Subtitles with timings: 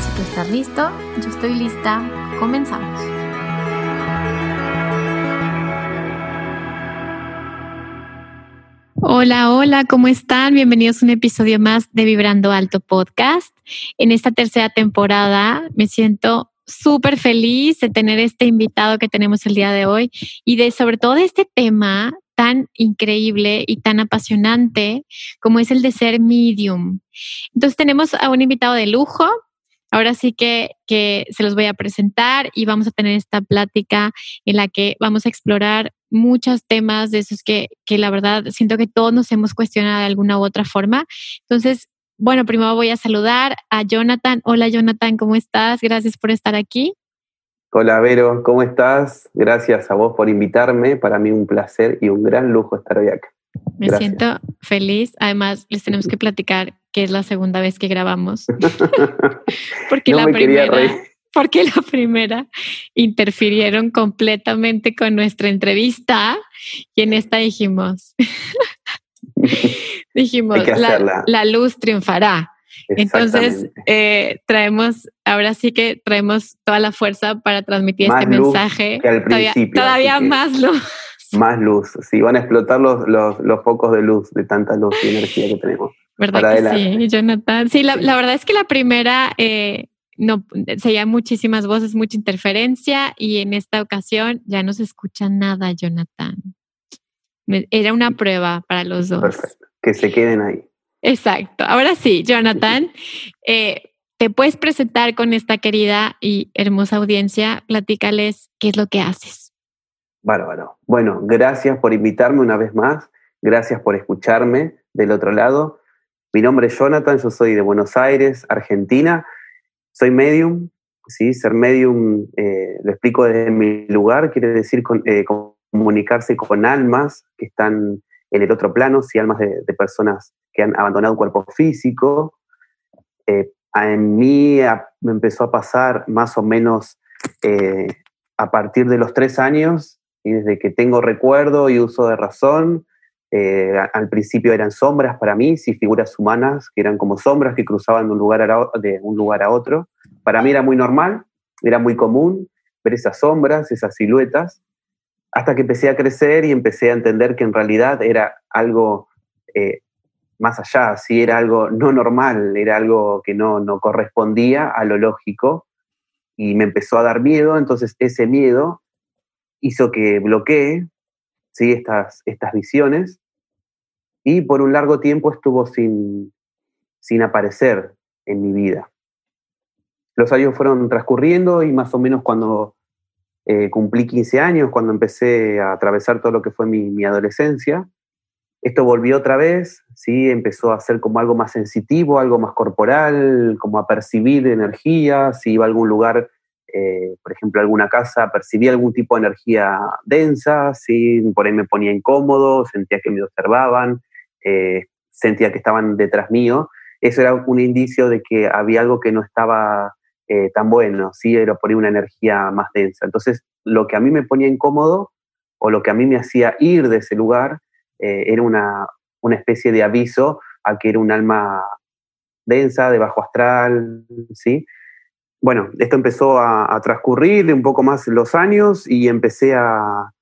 [0.00, 0.90] Si tú estás listo,
[1.22, 2.02] yo estoy lista.
[2.38, 3.00] Comenzamos.
[8.94, 10.54] Hola, hola, ¿cómo están?
[10.54, 13.56] Bienvenidos a un episodio más de Vibrando Alto Podcast.
[13.96, 19.54] En esta tercera temporada me siento súper feliz de tener este invitado que tenemos el
[19.54, 20.10] día de hoy
[20.44, 25.06] y de sobre todo de este tema tan increíble y tan apasionante
[25.40, 27.00] como es el de ser medium.
[27.54, 29.26] Entonces tenemos a un invitado de lujo
[29.90, 34.12] Ahora sí que, se los voy a presentar y vamos a tener esta plática
[34.44, 38.76] en la que vamos a explorar muchos temas de esos que, que la verdad siento
[38.76, 41.04] que todos nos hemos cuestionado de alguna u otra forma.
[41.48, 44.40] Entonces, bueno, primero voy a saludar a Jonathan.
[44.44, 45.80] Hola Jonathan, ¿cómo estás?
[45.80, 46.94] Gracias por estar aquí.
[47.72, 49.28] Hola Vero, ¿cómo estás?
[49.34, 50.96] Gracias a vos por invitarme.
[50.96, 53.28] Para mí un placer y un gran lujo estar hoy acá.
[53.78, 55.12] Me siento feliz.
[55.18, 58.46] Además, les tenemos que platicar que es la segunda vez que grabamos.
[59.90, 60.96] porque la primera,
[61.32, 62.46] porque la primera
[62.94, 66.38] interfirieron completamente con nuestra entrevista
[66.94, 68.14] y en esta dijimos,
[70.14, 70.58] dijimos,
[71.26, 72.52] la, luz triunfará.
[72.88, 79.00] Entonces, eh, traemos, ahora sí que traemos toda la fuerza para transmitir este mensaje.
[79.02, 80.82] todavía, todavía más luz
[81.32, 81.96] más luz.
[82.08, 85.48] Sí, van a explotar los, los, los, focos de luz, de tanta luz y energía
[85.48, 85.92] que tenemos.
[86.18, 87.68] ¿Verdad que sí, Jonathan?
[87.68, 90.44] Sí, la, la, verdad es que la primera eh, no
[90.78, 95.72] se oían muchísimas voces, mucha interferencia y en esta ocasión ya no se escucha nada,
[95.72, 96.36] Jonathan.
[97.46, 99.20] Era una prueba para los dos.
[99.20, 100.64] Perfecto, que se queden ahí.
[101.02, 101.64] Exacto.
[101.64, 102.90] Ahora sí, Jonathan,
[103.46, 107.62] eh, te puedes presentar con esta querida y hermosa audiencia.
[107.68, 109.45] Platícales qué es lo que haces.
[110.26, 110.76] Bárbaro.
[110.88, 113.08] Bueno, gracias por invitarme una vez más.
[113.40, 115.78] Gracias por escucharme del otro lado.
[116.32, 119.24] Mi nombre es Jonathan, yo soy de Buenos Aires, Argentina.
[119.92, 120.68] Soy medium.
[121.06, 121.32] ¿sí?
[121.32, 125.24] Ser medium, eh, lo explico desde mi lugar, quiere decir eh,
[125.70, 130.76] comunicarse con almas que están en el otro plano, sí, almas de, personas que han
[130.76, 132.34] abandonado un cuerpo físico.
[133.28, 134.58] Eh, en mí
[135.00, 136.98] me empezó a pasar más o menos
[138.36, 142.84] a partir de los tres años y desde que tengo recuerdo y uso de razón,
[143.30, 147.64] eh, al principio eran sombras para mí, sí, figuras humanas que eran como sombras que
[147.64, 149.88] cruzaban de un, lugar a, de un lugar a otro.
[150.24, 151.22] Para mí era muy normal,
[151.62, 152.48] era muy común
[152.82, 154.60] ver esas sombras, esas siluetas,
[155.30, 159.06] hasta que empecé a crecer y empecé a entender que en realidad era algo
[159.54, 159.78] eh,
[160.40, 164.98] más allá, sí, era algo no normal, era algo que no, no correspondía a lo
[164.98, 165.68] lógico
[166.36, 168.82] y me empezó a dar miedo, entonces ese miedo
[169.60, 170.86] hizo que bloquee
[171.52, 171.72] ¿sí?
[171.72, 173.20] estas, estas visiones
[174.24, 176.32] y por un largo tiempo estuvo sin,
[177.00, 177.94] sin aparecer
[178.26, 178.90] en mi vida.
[180.16, 182.74] Los años fueron transcurriendo y más o menos cuando
[183.44, 187.88] eh, cumplí 15 años, cuando empecé a atravesar todo lo que fue mi, mi, adolescencia,
[188.62, 190.28] esto volvió otra vez, ¿sí?
[190.28, 195.52] empezó a ser como algo más sensitivo, algo más corporal, como a percibir energía, si
[195.52, 196.30] iba a algún lugar
[196.72, 201.22] eh, por ejemplo, alguna casa, percibía algún tipo de energía densa, ¿sí?
[201.34, 204.00] por ahí me ponía incómodo, sentía que me observaban,
[204.44, 206.68] eh, sentía que estaban detrás mío.
[207.00, 209.94] Eso era un indicio de que había algo que no estaba
[210.28, 211.36] eh, tan bueno, ¿sí?
[211.36, 213.06] era por ahí una energía más densa.
[213.06, 215.12] Entonces, lo que a mí me ponía incómodo
[215.58, 217.60] o lo que a mí me hacía ir de ese lugar
[217.98, 218.86] era una,
[219.22, 221.62] una especie de aviso a que era un alma
[222.44, 224.04] densa, de bajo astral,
[224.34, 224.66] ¿sí?
[225.40, 230.12] Bueno, esto empezó a, transcurrir un poco más los años y empecé a,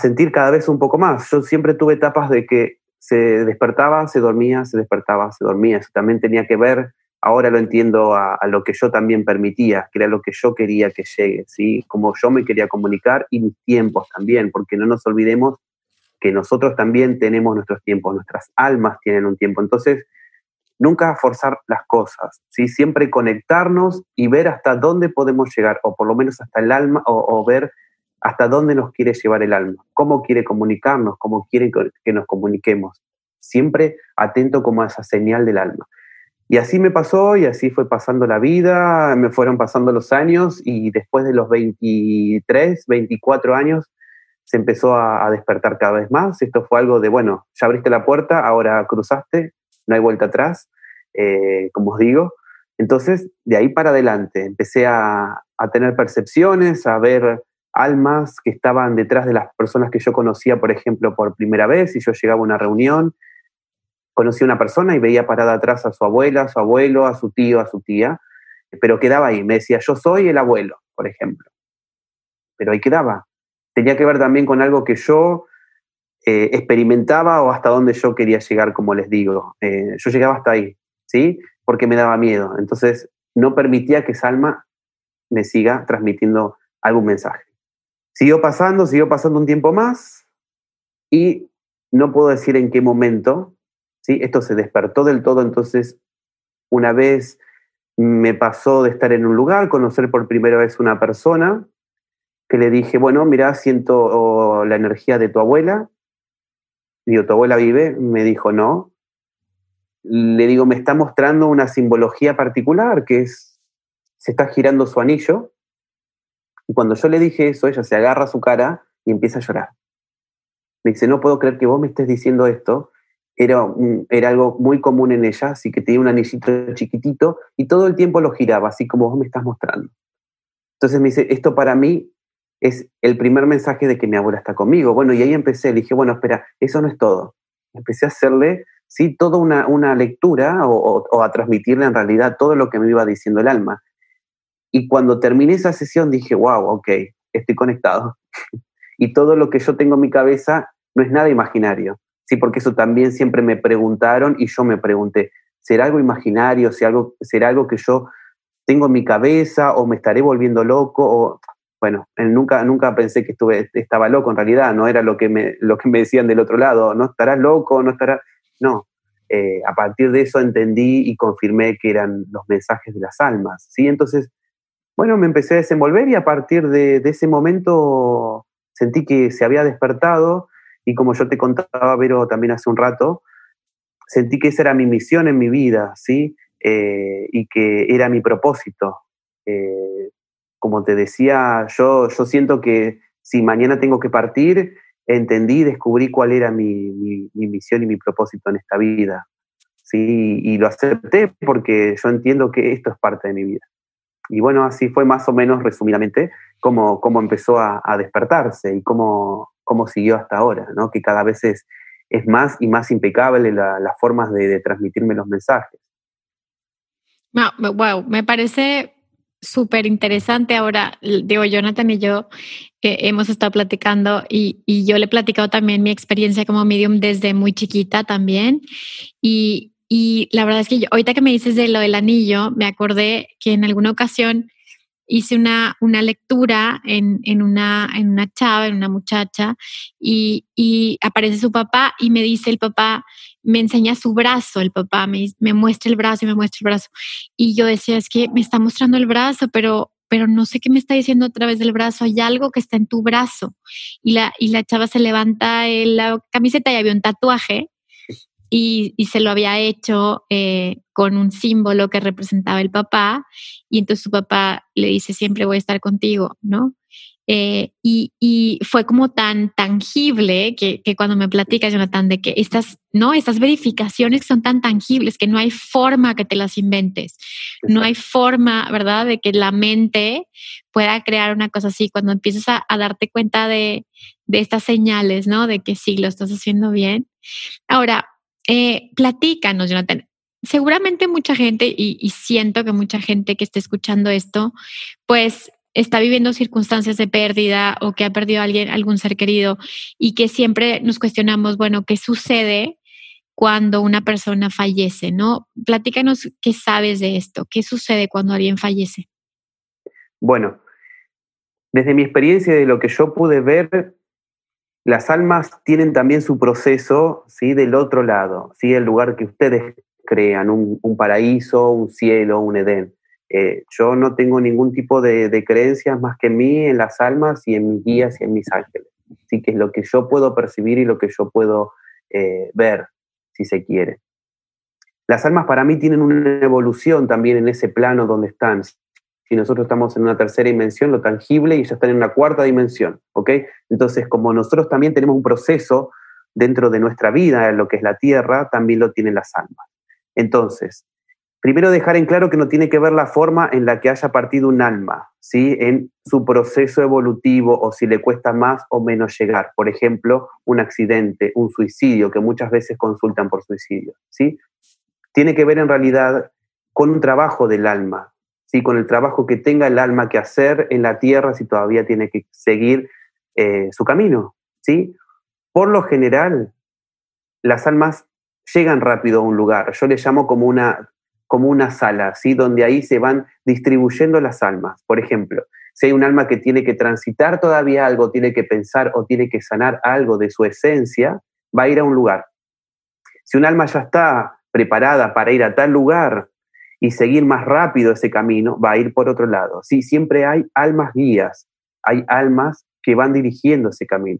[0.00, 1.30] sentir cada vez un poco más.
[1.30, 5.78] Yo siempre tuve etapas de que se despertaba, se dormía, se despertaba, se dormía.
[5.78, 6.92] Eso también tenía que ver
[7.22, 10.90] ahora lo entiendo a, lo que yo también permitía, que era lo que yo quería
[10.90, 11.84] que llegue, ¿sí?
[11.86, 15.58] Como yo me quería comunicar y mis tiempos también, porque no nos olvidemos
[16.20, 19.60] que nosotros también tenemos nuestros tiempos, nuestras almas tienen un tiempo.
[19.60, 20.04] Entonces,
[20.82, 22.66] nunca forzar las cosas, ¿sí?
[22.66, 27.02] Siempre conectarnos y ver hasta dónde podemos llegar, o por lo menos hasta el alma,
[27.06, 27.70] o, ver
[28.20, 31.70] hasta dónde nos quiere llevar el alma, cómo quiere comunicarnos, cómo quiere
[32.04, 33.00] que nos comuniquemos.
[33.40, 35.86] Siempre atento como a esa señal del alma.
[36.48, 40.60] Y así me pasó y así fue pasando la vida, me fueron pasando los años
[40.64, 43.88] y después de los 23, 24 años
[44.44, 46.42] se empezó a, despertar cada vez más.
[46.42, 49.54] Esto fue algo de, bueno, ya abriste la puerta, ahora cruzaste,
[49.86, 50.68] no hay vuelta atrás,
[51.14, 52.34] eh, como os digo.
[52.78, 57.42] Entonces, de ahí para adelante, empecé a, a tener percepciones, a ver
[57.72, 61.96] almas que estaban detrás de las personas que yo conocía, por ejemplo, por primera vez,
[61.96, 63.14] y yo llegaba a una reunión
[64.14, 67.14] conocí a una persona y veía parada atrás a su abuela, a su abuelo, a
[67.14, 68.20] su tío, a su tía,
[68.80, 69.42] pero quedaba ahí.
[69.44, 71.50] Me decía, yo soy el abuelo, por ejemplo.
[72.56, 73.26] Pero ahí quedaba.
[73.74, 75.46] Tenía que ver también con algo que yo
[76.24, 79.56] eh, experimentaba o hasta donde yo quería llegar, como les digo.
[79.60, 80.76] Eh, yo llegaba hasta ahí,
[81.06, 81.38] ¿sí?
[81.64, 82.54] Porque me daba miedo.
[82.58, 84.66] Entonces, no permitía que Salma
[85.30, 87.44] me siga transmitiendo algún mensaje.
[88.14, 90.26] Siguió pasando, siguió pasando un tiempo más
[91.10, 91.50] y
[91.90, 93.54] no puedo decir en qué momento,
[94.02, 94.18] ¿sí?
[94.22, 95.98] Esto se despertó del todo, entonces
[96.70, 97.38] una vez
[97.96, 101.66] me pasó de estar en un lugar, conocer por primera vez una persona,
[102.48, 105.88] que le dije, bueno, mira, siento oh, la energía de tu abuela.
[107.06, 107.96] Digo, ¿tu vive?
[107.96, 108.92] Me dijo, no.
[110.02, 113.60] Le digo, me está mostrando una simbología particular, que es,
[114.18, 115.52] se está girando su anillo.
[116.68, 119.42] Y cuando yo le dije eso, ella se agarra a su cara y empieza a
[119.42, 119.68] llorar.
[120.84, 122.92] Me dice, no puedo creer que vos me estés diciendo esto
[123.36, 123.66] era,
[124.10, 127.94] era algo muy común en ella, así que tenía un anillito chiquitito y todo el
[127.96, 129.88] tiempo lo giraba, así como vos me estás mostrando.
[130.76, 132.12] Entonces me dice, esto para mí
[132.62, 134.94] es el primer mensaje de que mi abuela está conmigo.
[134.94, 137.34] Bueno, y ahí empecé, dije, bueno, espera, eso no es todo.
[137.74, 142.70] Empecé a hacerle, sí, toda una, una lectura o, a transmitirle en realidad todo lo
[142.70, 143.82] que me iba diciendo el alma.
[144.70, 146.88] Y cuando terminé esa sesión dije, wow, ok,
[147.32, 148.16] estoy conectado.
[148.98, 152.60] y todo lo que yo tengo en mi cabeza no es nada imaginario Sí, porque
[152.60, 156.72] eso también siempre me preguntaron y yo me pregunté, ¿será algo imaginario?
[156.72, 158.08] ¿Será algo, será algo que yo
[158.64, 161.40] tengo en mi cabeza o me estaré volviendo loco?
[161.82, 165.56] Bueno, nunca, nunca pensé que estuve, estaba loco en realidad, no era lo que, me,
[165.58, 168.20] lo que me decían del otro lado, no estarás loco, no estarás...
[168.60, 168.86] No,
[169.28, 173.66] eh, a partir de eso entendí y confirmé que eran los mensajes de las almas,
[173.68, 173.88] ¿sí?
[173.88, 174.30] Entonces,
[174.96, 179.64] bueno, me empecé a desenvolver y a partir de, ese momento sentí que se había
[179.64, 180.50] despertado
[180.84, 183.24] y como yo te contaba, Vero, también hace un rato,
[184.06, 186.36] sentí que esa era mi misión en mi vida, ¿sí?
[186.62, 188.98] Eh, y que era mi propósito.
[189.46, 190.11] Eh,
[190.62, 194.76] como te decía, yo, yo siento que si mañana tengo que partir,
[195.08, 196.92] entendí, descubrí cuál era mi,
[197.34, 199.26] mi, misión y mi propósito en esta vida.
[199.82, 200.38] ¿sí?
[200.40, 203.66] Y lo acepté porque yo entiendo que esto es parte de mi vida.
[204.28, 206.30] Y bueno, así fue más o menos resumidamente
[206.60, 210.92] cómo, cómo empezó a, a despertarse y cómo, cómo siguió hasta ahora, ¿no?
[210.92, 211.66] que cada vez es,
[212.08, 215.80] es más y más impecable las formas de, transmitirme los mensajes.
[217.32, 218.94] wow, me parece
[219.42, 220.54] súper interesante.
[220.54, 222.28] Ahora, digo, Jonathan y yo
[222.80, 227.00] que hemos estado platicando y, y, yo le he platicado también mi experiencia como medium
[227.00, 228.62] desde muy chiquita también.
[229.20, 232.64] Y, y la verdad es que ahorita que me dices de lo del anillo, me
[232.66, 234.48] acordé que en alguna ocasión
[235.06, 239.56] hice una, una lectura en, en, una, en una chava, en una muchacha,
[239.98, 243.04] y, y, aparece su papá y me dice el papá,
[243.42, 246.64] me enseña su brazo, el papá me, me muestra el brazo y me muestra el
[246.64, 246.88] brazo.
[247.36, 250.68] Y yo decía, es que me está mostrando el brazo, pero pero no sé qué
[250.68, 253.54] me está diciendo a través del brazo, hay algo que está en tu brazo.
[254.02, 257.70] Y la, y la chava se levanta la camiseta y había un tatuaje
[258.54, 263.24] y, y se lo había hecho eh, con un símbolo que representaba el papá
[263.70, 266.74] y entonces su papá le dice siempre voy a estar contigo, ¿no?
[267.26, 272.34] Eh, y, y, fue como tan tangible que, que, cuando me platicas, Jonathan, de que
[272.36, 273.14] estas, ¿no?
[273.14, 277.16] Estas verificaciones son tan tangibles que no hay forma que te las inventes.
[277.62, 280.26] No hay forma, ¿verdad?, de que la mente
[280.72, 281.88] pueda crear una cosa así.
[281.90, 283.86] Cuando empiezas a, a darte cuenta de,
[284.26, 285.46] de, estas señales, ¿no?
[285.46, 287.06] De que sí, lo estás haciendo bien.
[287.68, 288.08] Ahora,
[288.48, 290.08] eh, platícanos, Jonathan.
[290.42, 294.52] Seguramente mucha gente, y, siento que mucha gente que está escuchando esto,
[295.06, 299.56] pues está viviendo circunstancias de pérdida o que ha perdido a alguien, algún ser querido
[299.98, 302.78] y que siempre nos cuestionamos, bueno, ¿qué sucede
[303.34, 305.48] cuando una persona fallece, ¿no?
[305.64, 309.08] Platícanos qué sabes de esto, qué sucede cuando alguien fallece.
[310.20, 310.60] Bueno,
[311.72, 313.96] desde mi experiencia de lo que yo pude ver,
[314.84, 317.54] las almas tienen también su proceso, ¿sí?
[317.54, 318.74] Del otro lado, ¿sí?
[318.74, 319.74] El lugar que ustedes
[320.04, 322.92] crean, un, paraíso, un cielo, un Edén.
[323.28, 327.46] Eh, yo no tengo ningún tipo de, creencias más que en mí, en las almas
[327.46, 328.88] y en mis guías y en mis ángeles.
[329.24, 331.72] Así que es lo que yo puedo percibir y lo que yo puedo
[332.10, 332.86] eh, ver,
[333.32, 334.00] si se quiere.
[335.06, 338.62] Las almas para mí tienen una evolución también en ese plano donde están.
[339.32, 342.42] Si nosotros estamos en una tercera dimensión, lo tangible, y ya están en una cuarta
[342.42, 343.30] dimensión, ¿ok?
[343.70, 345.90] Entonces, como nosotros también tenemos un proceso
[346.34, 349.66] dentro de nuestra vida, lo que es la tierra, también lo tienen las almas.
[350.14, 350.84] Entonces,
[351.40, 354.12] primero dejar en claro que no tiene que ver la forma en la que haya
[354.12, 355.56] partido un alma, ¿sí?
[355.58, 359.52] En su proceso evolutivo o si le cuesta más o menos llegar.
[359.56, 364.38] Por ejemplo, un accidente, un suicidio, que muchas veces consultan por suicidio, ¿sí?
[365.14, 366.30] Tiene que ver en realidad
[366.74, 368.11] con un trabajo del alma,
[368.52, 368.62] ¿sí?
[368.62, 372.10] Con el trabajo que tenga el alma que hacer en la tierra si todavía tiene
[372.10, 372.90] que seguir
[373.34, 374.94] eh, su camino, ¿sí?
[375.52, 376.52] Por lo general,
[377.42, 378.06] las almas
[378.54, 379.72] llegan rápido a un lugar.
[379.72, 380.90] Yo le llamo como una,
[381.26, 384.82] como una sala, donde ahí se van distribuyendo las almas.
[384.86, 385.44] Por ejemplo,
[385.74, 389.28] si hay un alma que tiene que transitar todavía algo, tiene que pensar o tiene
[389.28, 391.20] que sanar algo de su esencia,
[391.56, 392.26] va a ir a un lugar.
[393.24, 396.28] Si un alma ya está preparada para ir a tal lugar
[396.82, 399.60] y seguir más rápido ese camino, va a ir por otro lado.
[399.62, 401.48] Sí, siempre hay almas guías,
[401.84, 404.18] hay almas que van dirigiendo ese camino.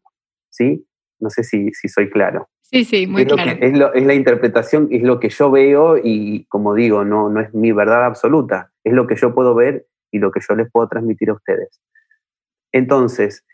[0.48, 0.86] ¿sí?
[1.18, 2.48] No sé si, si soy claro.
[2.62, 3.50] Sí, sí, muy es claro.
[3.60, 7.72] es, la interpretación, es lo que yo veo y como digo, no, no es mi
[7.72, 11.30] verdad absoluta, es lo que yo puedo ver y lo que yo les puedo transmitir
[11.30, 11.80] a ustedes.
[12.70, 13.44] Entonces,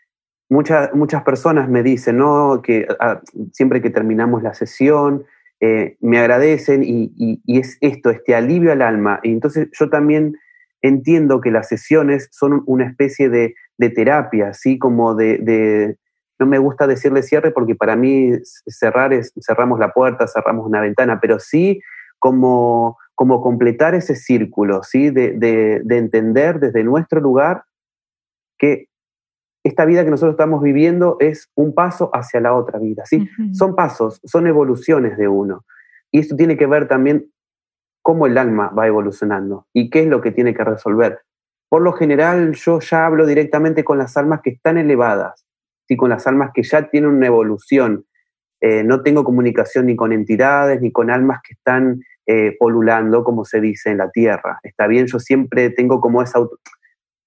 [0.49, 2.61] muchas, muchas personas me dicen, ¿no?
[2.61, 3.21] Que ah,
[3.53, 5.25] siempre que terminamos la sesión,
[5.61, 9.19] eh, me agradecen y, es esto, este alivio al alma.
[9.23, 10.37] Y entonces yo también
[10.81, 13.55] entiendo que las sesiones son una especie de,
[13.95, 15.95] terapia, así como de,
[16.37, 18.31] no me gusta decirle cierre porque para mí
[18.67, 21.79] cerrar es, cerramos la puerta, cerramos una ventana, pero sí
[22.19, 25.09] como, como completar ese círculo, ¿sí?
[25.09, 27.63] De, entender desde nuestro lugar
[28.57, 28.88] que
[29.63, 33.29] esta vida que nosotros estamos viviendo es un paso hacia la otra vida, ¿sí?
[33.51, 35.65] Son pasos, son evoluciones de uno.
[36.11, 37.31] Y esto tiene que ver también
[38.01, 41.19] cómo el alma va evolucionando y qué es lo que tiene que resolver.
[41.67, 45.45] Por lo general, yo ya hablo directamente con las almas que están elevadas,
[45.97, 48.05] con las almas que ya tienen una evolución.
[48.61, 53.45] Eh, no tengo comunicación ni con entidades ni con almas que están eh, polulando, como
[53.45, 54.59] se dice en la tierra.
[54.63, 56.39] Está bien, yo siempre tengo como esa...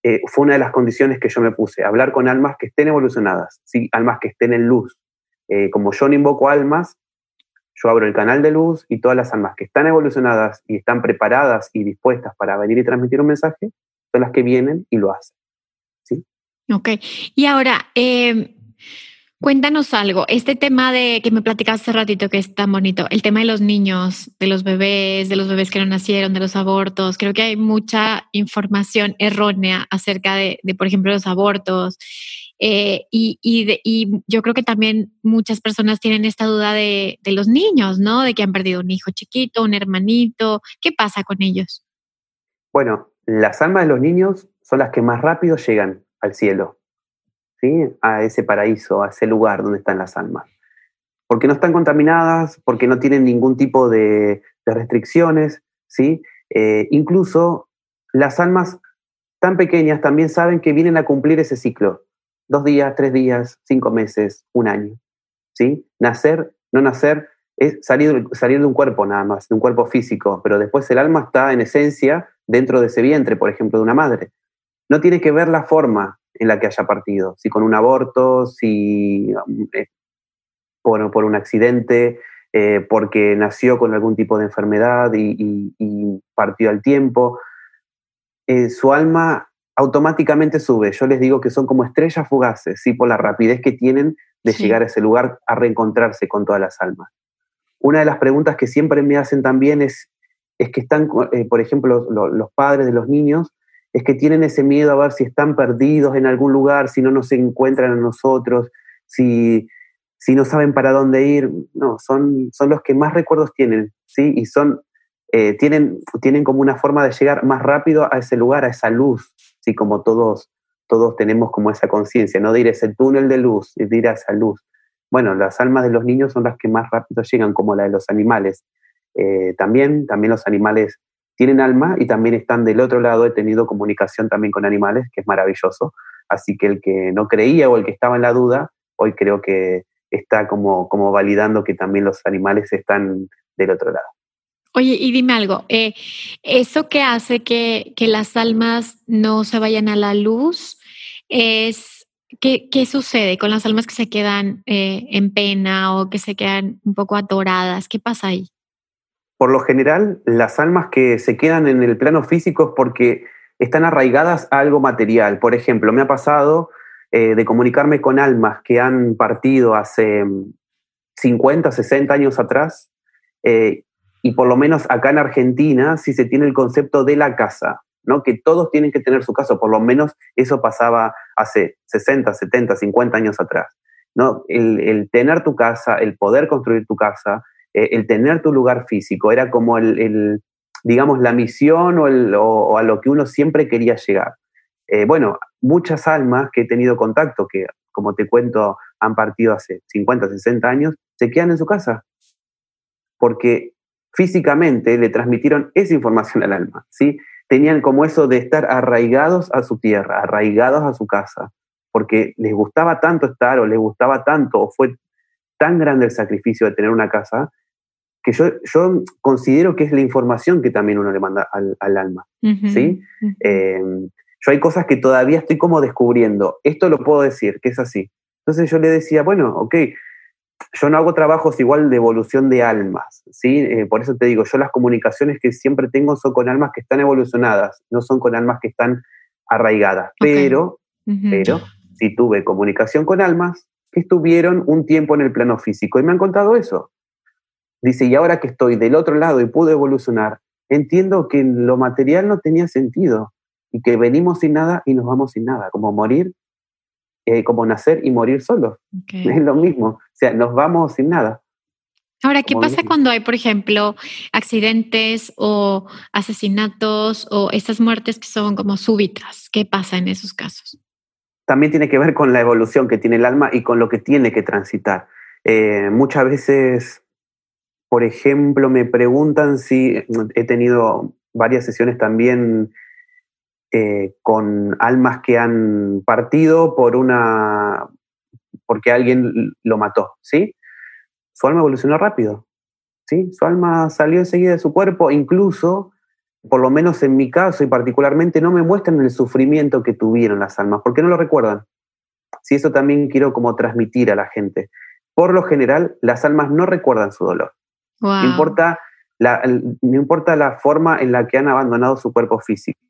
[0.02, 2.88] Eh, fue una de las condiciones que yo me puse, hablar con almas que estén
[2.88, 3.88] evolucionadas, ¿sí?
[3.92, 4.97] almas que estén en luz.
[5.71, 6.97] como yo no invoco almas,
[7.75, 11.02] yo abro el canal de luz y todas las almas que están evolucionadas y están
[11.02, 13.71] preparadas y dispuestas para venir y transmitir un mensaje,
[14.12, 15.37] son las que vienen y lo hacen.
[16.71, 16.88] Ok.
[17.35, 18.54] Y ahora, em,
[19.42, 20.25] cuéntanos algo.
[20.28, 23.46] Este tema de que me platicaste hace ratito que es tan bonito, el tema de
[23.46, 27.18] los niños, de los bebés, de los bebés que no nacieron, de los abortos.
[27.18, 31.99] Creo que hay mucha información errónea acerca de, por ejemplo, los abortos.
[32.58, 37.49] Eh, y, y, yo creo que también muchas personas tienen esta duda de, de los
[37.49, 38.22] niños, ¿no?
[38.22, 40.62] De que han perdido un hijo chiquito, un hermanito.
[40.80, 41.84] ¿Qué pasa con ellos?
[42.72, 46.78] Bueno, las almas de los niños son las que más rápido llegan al cielo,
[48.00, 50.45] a ese paraíso, a ese lugar donde están las almas.
[51.28, 56.23] Porque no están contaminadas, porque no tienen ningún tipo de, restricciones, ¿sí?
[56.50, 57.69] Eh, incluso
[58.12, 58.78] las almas
[59.40, 62.04] tan pequeñas también saben que vienen a cumplir ese ciclo.
[62.49, 64.99] Dos días, tres días, cinco meses, un año.
[65.54, 65.87] ¿sí?
[65.99, 70.40] Nacer, no nacer, es salir, salir de un cuerpo nada más, de un cuerpo físico,
[70.42, 73.95] pero después el alma está en esencia dentro de ese vientre, por ejemplo, de una
[73.95, 74.31] madre.
[74.88, 78.46] No tiene que ver la forma en la que haya partido, si con un aborto,
[78.46, 79.32] si
[79.72, 79.87] eh,
[80.82, 82.18] por, por, un accidente,
[82.52, 87.38] eh, porque nació con algún tipo de enfermedad y, partió al tiempo.
[88.49, 90.90] Eh, su alma automáticamente sube.
[90.90, 92.92] Yo les digo que son como estrellas fugaces, ¿sí?
[92.92, 96.80] por la rapidez que tienen de llegar a ese lugar a reencontrarse con todas las
[96.80, 97.08] almas.
[97.78, 100.11] Una de las preguntas que siempre me hacen también es,
[100.58, 101.08] es que están,
[101.49, 103.52] por ejemplo, los padres de los niños
[103.92, 107.11] es que tienen ese miedo a ver si están perdidos en algún lugar, si no
[107.11, 108.70] nos encuentran a nosotros,
[109.06, 109.68] si,
[110.18, 111.50] si no saben para dónde ir.
[111.75, 114.32] No, son, son los que más recuerdos tienen, ¿sí?
[114.34, 114.80] Y son,
[115.32, 118.88] eh, tienen, tienen como una forma de llegar más rápido a ese lugar, a esa
[118.88, 119.75] luz, ¿sí?
[119.75, 120.50] Como todos,
[120.87, 122.52] todos tenemos como esa conciencia, ¿no?
[122.52, 124.64] De ir a ese túnel de luz, de ir a esa luz.
[125.11, 127.90] bueno, las almas de los niños son las que más rápido llegan, como la de
[127.90, 128.64] los animales.
[129.14, 130.99] Eh, también, también los animales
[131.36, 133.26] tienen alma y también están del otro lado.
[133.26, 135.92] He tenido comunicación también con animales, que es maravilloso.
[136.28, 139.40] Así que el que no creía o el que estaba en la duda, hoy creo
[139.40, 144.06] que está como, como validando que también los animales están del otro lado.
[144.74, 145.92] Oye, y dime algo, eh,
[146.42, 150.78] ¿eso que hace que, que, las almas no se vayan a la luz
[151.28, 152.06] es,
[152.40, 156.34] ¿qué, qué sucede con las almas que se quedan eh, en pena o que se
[156.36, 157.86] quedan un poco atoradas?
[157.86, 158.48] ¿Qué pasa ahí?
[159.42, 163.25] Por lo general, las almas que se quedan en el plano físico es porque
[163.58, 165.40] están arraigadas a algo material.
[165.40, 166.70] Por ejemplo, me ha pasado
[167.11, 170.25] eh, de comunicarme con almas que han partido hace
[171.16, 172.92] 50, 60 años atrás
[173.42, 173.82] eh,
[174.22, 177.80] y por lo menos acá en Argentina si se tiene el concepto de la casa,
[178.04, 178.22] ¿no?
[178.22, 182.76] que todos tienen que tener su casa, por lo menos eso pasaba hace 60, 70,
[182.76, 183.76] 50 años atrás.
[184.14, 184.44] ¿no?
[184.46, 187.42] El, tener tu casa, el poder construir tu casa,
[187.75, 190.43] eh, el tener tu lugar físico, era como el,
[190.85, 194.35] digamos, la misión o, a lo que uno siempre quería llegar.
[194.88, 199.81] Eh, bueno, muchas almas que he tenido contacto, que como te cuento han partido hace
[199.87, 202.05] 50, 60 años, se quedan en su casa,
[203.19, 203.73] porque
[204.12, 207.19] físicamente le transmitieron esa información al alma, ¿sí?
[207.49, 211.52] Tenían como eso de estar arraigados a su tierra, arraigados a su casa,
[211.91, 214.97] porque les gustaba tanto estar o les gustaba tanto o fue
[215.59, 217.50] tan grande el sacrificio de tener una casa
[218.23, 222.26] que yo, yo considero que es la información que también uno le manda al, alma,
[222.41, 223.00] ¿sí?
[223.41, 224.09] Em,
[224.45, 226.59] yo hay cosas que todavía estoy como descubriendo.
[226.64, 228.11] Esto lo puedo decir, que es así.
[228.45, 229.75] Entonces yo le decía, bueno, ok,
[230.81, 233.59] yo no hago trabajos igual de evolución de almas, ¿sí?
[233.59, 236.81] Eh, por eso te digo, yo las comunicaciones que siempre tengo son con almas que
[236.81, 239.02] están evolucionadas, no son con almas que están
[239.49, 240.12] arraigadas.
[240.19, 241.61] Pero, pero,
[241.95, 246.12] si tuve comunicación con almas que estuvieron un tiempo en el plano físico y me
[246.12, 246.91] han contado eso.
[247.82, 252.28] Dice, y ahora que estoy del otro lado y pude evolucionar, entiendo que lo material
[252.28, 253.32] no tenía sentido
[253.72, 256.32] y que venimos sin nada y nos vamos sin nada, como morir
[257.24, 258.78] eh, como nacer y morir solos.
[259.12, 261.40] Es lo mismo, o sea, nos vamos sin nada.
[262.25, 263.95] Ahora, ¿qué pasa cuando hay, por ejemplo,
[264.32, 269.49] accidentes o asesinatos o estas muertes que son como súbitas?
[269.52, 270.80] ¿Qué pasa en esos casos?
[271.47, 273.99] También tiene que ver con la evolución que tiene el alma y con lo que
[273.99, 275.06] tiene que transitar.
[275.45, 277.04] Eh, muchas veces,
[277.93, 280.02] por ejemplo, me preguntan si
[280.35, 282.73] he tenido varias sesiones también
[283.71, 287.91] eh, con almas que han partido por una
[288.65, 290.57] porque alguien lo mató, ¿sí?
[291.35, 292.47] Su alma evolucionó rápido,
[293.07, 293.31] ¿sí?
[293.35, 295.93] Su alma salió enseguida de su cuerpo, incluso,
[296.49, 300.39] por lo menos en mi caso y particularmente, no me muestran el sufrimiento que tuvieron
[300.39, 301.67] las almas, porque no lo recuerdan.
[302.41, 304.71] Sí, eso también quiero como transmitir a la gente.
[305.13, 307.52] Por lo general, las almas no recuerdan su dolor.
[308.02, 308.78] No, importa
[309.19, 312.80] la, no importa la forma en la que han abandonado su cuerpo físico.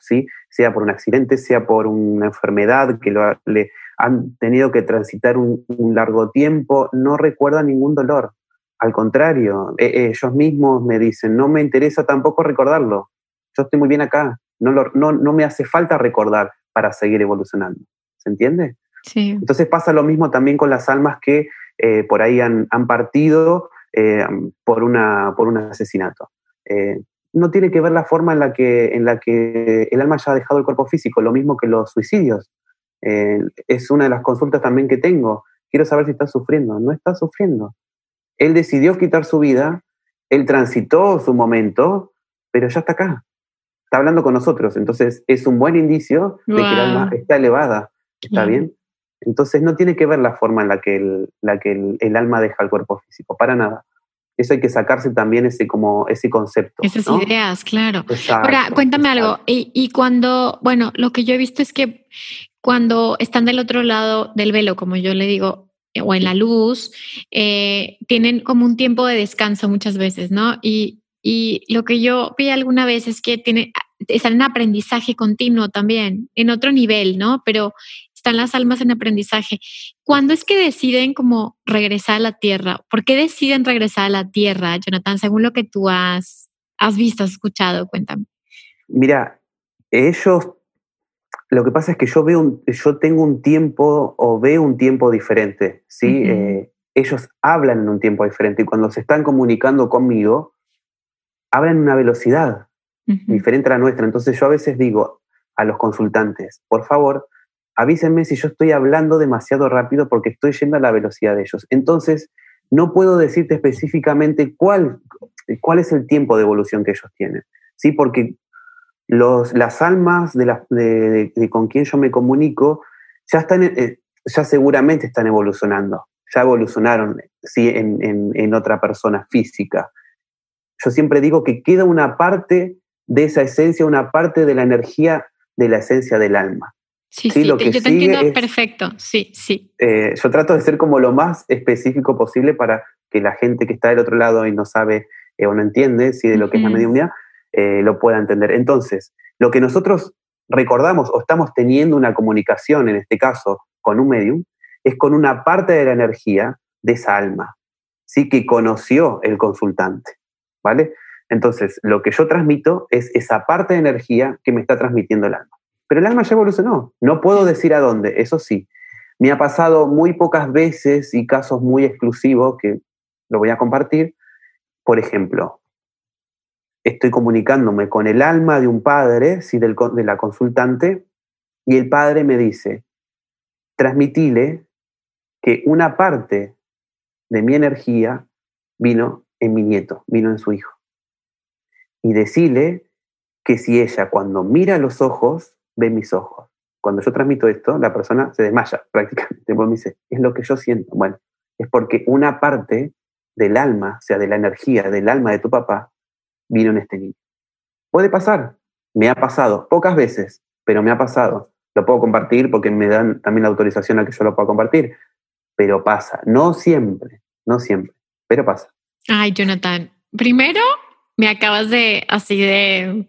[0.00, 0.26] ¿sí?
[0.50, 5.36] sea por un accidente, sea por una enfermedad que lo, le han tenido que transitar
[5.36, 8.32] un, largo tiempo, no recuerdan ningún dolor.
[8.78, 13.10] Al contrario, e, e, ellos mismos me dicen, no me interesa tampoco recordarlo,
[13.56, 17.80] yo estoy muy bien acá, no, no, no me hace falta recordar para seguir evolucionando.
[18.18, 18.76] ¿Se entiende?
[19.02, 19.30] Sí.
[19.30, 23.70] Entonces pasa lo mismo también con las almas que eh, por ahí han, han partido
[24.00, 24.24] eh,
[24.62, 26.30] por, una, por un asesinato.
[26.64, 27.00] Eh,
[27.32, 30.30] no tiene que ver la forma en la que, en la que el alma ya
[30.30, 32.48] ha dejado el cuerpo físico, lo mismo que los suicidios.
[33.02, 35.42] Eh, es una de las consultas también que tengo.
[35.68, 36.78] Quiero saber si está sufriendo.
[36.78, 37.74] No está sufriendo.
[38.36, 39.82] Él decidió quitar su vida,
[40.30, 42.12] él transitó su momento,
[42.52, 43.24] pero ya está acá.
[43.82, 44.76] Está hablando con nosotros.
[44.76, 47.90] Entonces es un buen indicio de que el alma está elevada.
[48.20, 48.72] ¿Está bien?
[49.22, 52.62] Entonces no tiene que ver la forma en la que la que el alma deja
[52.62, 53.84] el cuerpo físico, para nada
[54.38, 56.82] eso hay que sacarse también ese como ese concepto.
[56.82, 58.04] Esas ideas, claro.
[58.30, 59.40] Ahora, cuéntame algo.
[59.46, 62.06] Y, cuando, bueno, lo que yo he visto es que
[62.60, 66.34] cuando están del otro lado del velo, como yo le digo, eh, o en la
[66.34, 66.92] luz,
[67.32, 70.58] eh, tienen como un tiempo de descanso muchas veces, ¿no?
[70.62, 73.72] Y, y lo que yo vi alguna vez es que tiene,
[74.06, 77.42] están en aprendizaje continuo también, en otro nivel, ¿no?
[77.44, 77.74] Pero
[78.28, 79.58] están las almas en aprendizaje.
[80.04, 82.80] ¿Cuándo es que deciden como regresar a la tierra?
[82.90, 87.24] ¿Por qué deciden regresar a la tierra, Jonathan, según lo que tú has, has visto,
[87.24, 87.88] has escuchado?
[87.88, 88.26] Cuéntame.
[88.86, 89.40] Mira,
[89.90, 90.50] ellos,
[91.48, 95.10] lo que pasa es que yo veo, yo tengo un tiempo o veo un tiempo
[95.10, 96.24] diferente, ¿sí?
[96.26, 100.52] Eh, ellos hablan en un tiempo diferente y cuando se están comunicando conmigo,
[101.50, 102.66] hablan en una velocidad
[103.06, 104.04] diferente a la nuestra.
[104.04, 105.22] Entonces yo a veces digo
[105.56, 107.26] a los consultantes, por favor,
[107.78, 111.64] avísenme si yo estoy hablando demasiado rápido porque estoy yendo a la velocidad de ellos.
[111.70, 112.28] Entonces,
[112.72, 114.98] no puedo decirte específicamente cuál,
[115.60, 117.44] cuál es el tiempo de evolución que ellos tienen,
[117.76, 117.92] ¿sí?
[117.92, 118.34] Porque
[119.06, 122.82] los, las almas de, con quien yo me comunico
[123.32, 127.68] ya, están, eh, ya seguramente están evolucionando, ya evolucionaron ¿sí?
[127.68, 129.88] en, en otra persona física.
[130.84, 135.26] Yo siempre digo que queda una parte de esa esencia, una parte de la energía
[135.56, 136.74] de la esencia del alma.
[137.10, 139.72] Sí, sí, yo te entiendo perfecto, sí, sí.
[139.78, 143.72] Eh, yo trato de ser como lo más específico posible para que la gente que
[143.72, 146.58] está del otro lado y no sabe eh, o no entiende si de lo que
[146.58, 147.10] es la mediunidad,
[147.52, 148.50] eh, lo pueda entender.
[148.50, 150.12] Entonces, lo que nosotros
[150.48, 154.44] recordamos o estamos teniendo una comunicación, en este caso con un medium,
[154.84, 157.56] es con una parte de la energía de esa alma,
[158.04, 158.28] ¿sí?
[158.28, 160.12] que conoció el consultante,
[160.62, 160.94] ¿vale?
[161.30, 165.34] Entonces, lo que yo transmito es esa parte de energía que me está transmitiendo el
[165.34, 165.57] alma.
[165.88, 166.94] Pero el alma ya evolucionó.
[167.00, 168.68] No puedo decir a dónde, eso sí.
[169.18, 172.80] Me ha pasado muy pocas veces y casos muy exclusivos que
[173.28, 174.14] lo voy a compartir.
[174.84, 175.60] Por ejemplo,
[176.84, 181.06] estoy comunicándome con el alma de un padre, sí, del, de la consultante,
[181.66, 182.84] y el padre me dice,
[183.76, 184.66] transmitile
[185.42, 186.54] que una parte
[187.28, 188.26] de mi energía
[188.78, 190.78] vino en mi nieto, vino en su hijo
[192.02, 192.90] y decirle
[193.44, 196.50] que si ella cuando mira los ojos, ve mis ojos.
[196.80, 199.54] Cuando yo transmito esto, la persona se desmaya prácticamente.
[199.54, 200.90] me dice, es lo que yo siento.
[200.94, 201.18] Bueno,
[201.56, 202.92] es porque una parte
[203.36, 205.92] del alma, o sea, de la energía del alma de tu papá,
[206.48, 207.14] vino en este niño.
[207.90, 208.56] Puede pasar,
[208.94, 211.52] me ha pasado, pocas veces, pero me ha pasado.
[211.74, 214.96] Lo puedo compartir porque me dan también la autorización a que yo lo pueda compartir,
[215.56, 217.92] pero pasa, no siempre, no siempre,
[218.26, 218.68] pero pasa.
[219.08, 220.60] Ay, Jonathan, primero
[221.16, 223.08] me acabas de así de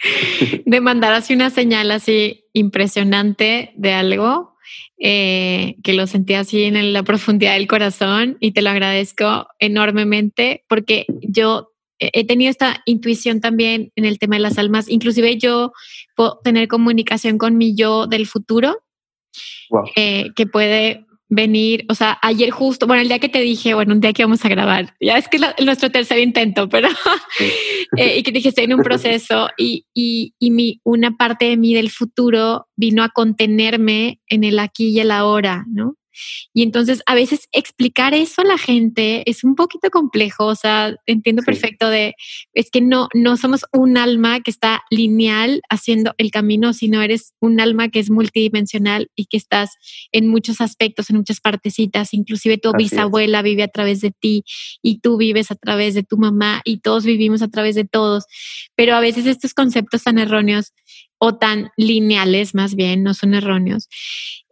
[0.64, 4.54] de mandar así una señal así impresionante de algo
[4.98, 10.64] eh, que lo sentí así en la profundidad del corazón y te lo agradezco enormemente
[10.68, 15.72] porque yo he tenido esta intuición también en el tema de las almas, inclusive yo
[16.16, 18.82] puedo tener comunicación con mi yo del futuro,
[19.96, 23.94] eh, que puede venir, o sea, ayer justo, bueno, el día que te dije, bueno,
[23.94, 26.88] un día que vamos a grabar, ya es que es nuestro tercer intento, pero,
[27.96, 31.56] eh, y que dije, estoy en un proceso y, y, y mi, una parte de
[31.56, 35.94] mí del futuro vino a contenerme en el aquí y el ahora, ¿no?
[36.52, 40.94] Y entonces a veces explicar eso a la gente es un poquito complejo, o sea,
[41.06, 42.14] entiendo perfecto de,
[42.54, 47.34] es que no, no somos un alma que está lineal haciendo el camino, sino eres
[47.40, 49.70] un alma que es multidimensional y que estás
[50.12, 54.44] en muchos aspectos, en muchas partecitas, inclusive tu bisabuela vive a través de ti
[54.82, 58.24] y tú vives a través de tu mamá y todos vivimos a través de todos,
[58.74, 60.72] pero a veces estos conceptos tan erróneos
[61.22, 63.88] o tan lineales más bien, no son erróneos.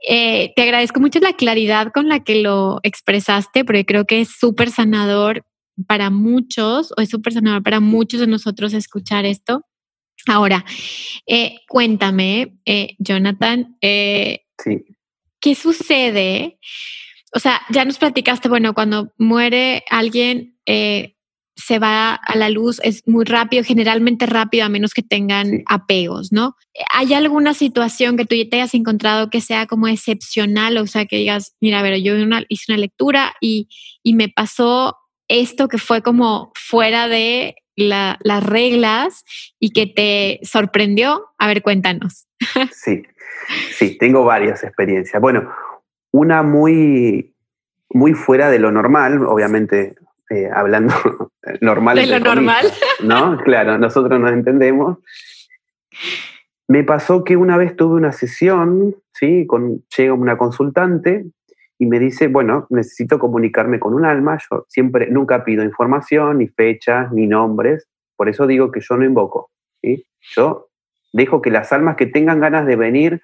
[0.06, 4.28] Eh, te agradezco mucho la claridad con la que lo expresaste, porque creo que es
[4.38, 5.44] súper sanador
[5.86, 9.62] para muchos, o es súper sanador para muchos de nosotros escuchar esto.
[10.26, 10.64] Ahora,
[11.26, 14.44] eh, cuéntame, eh, Jonathan, ¿qué
[15.56, 16.58] sucede?
[17.34, 20.58] O sea, ya nos platicaste, bueno, cuando muere alguien,
[21.58, 26.32] se va a la luz es muy rápido, generalmente rápido, a menos que tengan apegos,
[26.32, 26.54] ¿no?
[26.94, 30.76] ¿Hay alguna situación que tú te hayas encontrado que sea como excepcional?
[30.76, 32.14] O sea, que digas, mira, a ver, yo
[32.48, 33.68] hice una lectura y,
[34.04, 34.96] me pasó
[35.28, 39.24] esto que fue como fuera de las reglas
[39.60, 41.26] y que te sorprendió.
[41.38, 42.26] A ver, cuéntanos.
[42.72, 43.02] Sí,
[43.72, 45.20] sí, tengo varias experiencias.
[45.20, 45.48] Bueno,
[46.12, 47.34] una muy,
[47.90, 49.96] muy fuera de lo normal, obviamente
[50.30, 50.94] eh, hablando
[51.60, 51.96] normal.
[51.96, 52.66] De lo normal.
[53.02, 53.38] ¿No?
[53.38, 54.98] Claro, nosotros nos entendemos.
[56.66, 59.46] Me pasó que una vez tuve una sesión, ¿sí?
[59.46, 61.24] Con, llega una consultante
[61.78, 64.38] y me dice, bueno, necesito comunicarme con un alma.
[64.50, 67.88] Yo siempre, nunca pido información, ni fechas, ni nombres.
[68.16, 69.50] Por eso digo que yo no invoco.
[69.80, 70.04] ¿sí?
[70.36, 70.68] Yo
[71.12, 73.22] dejo que las almas que tengan ganas de venir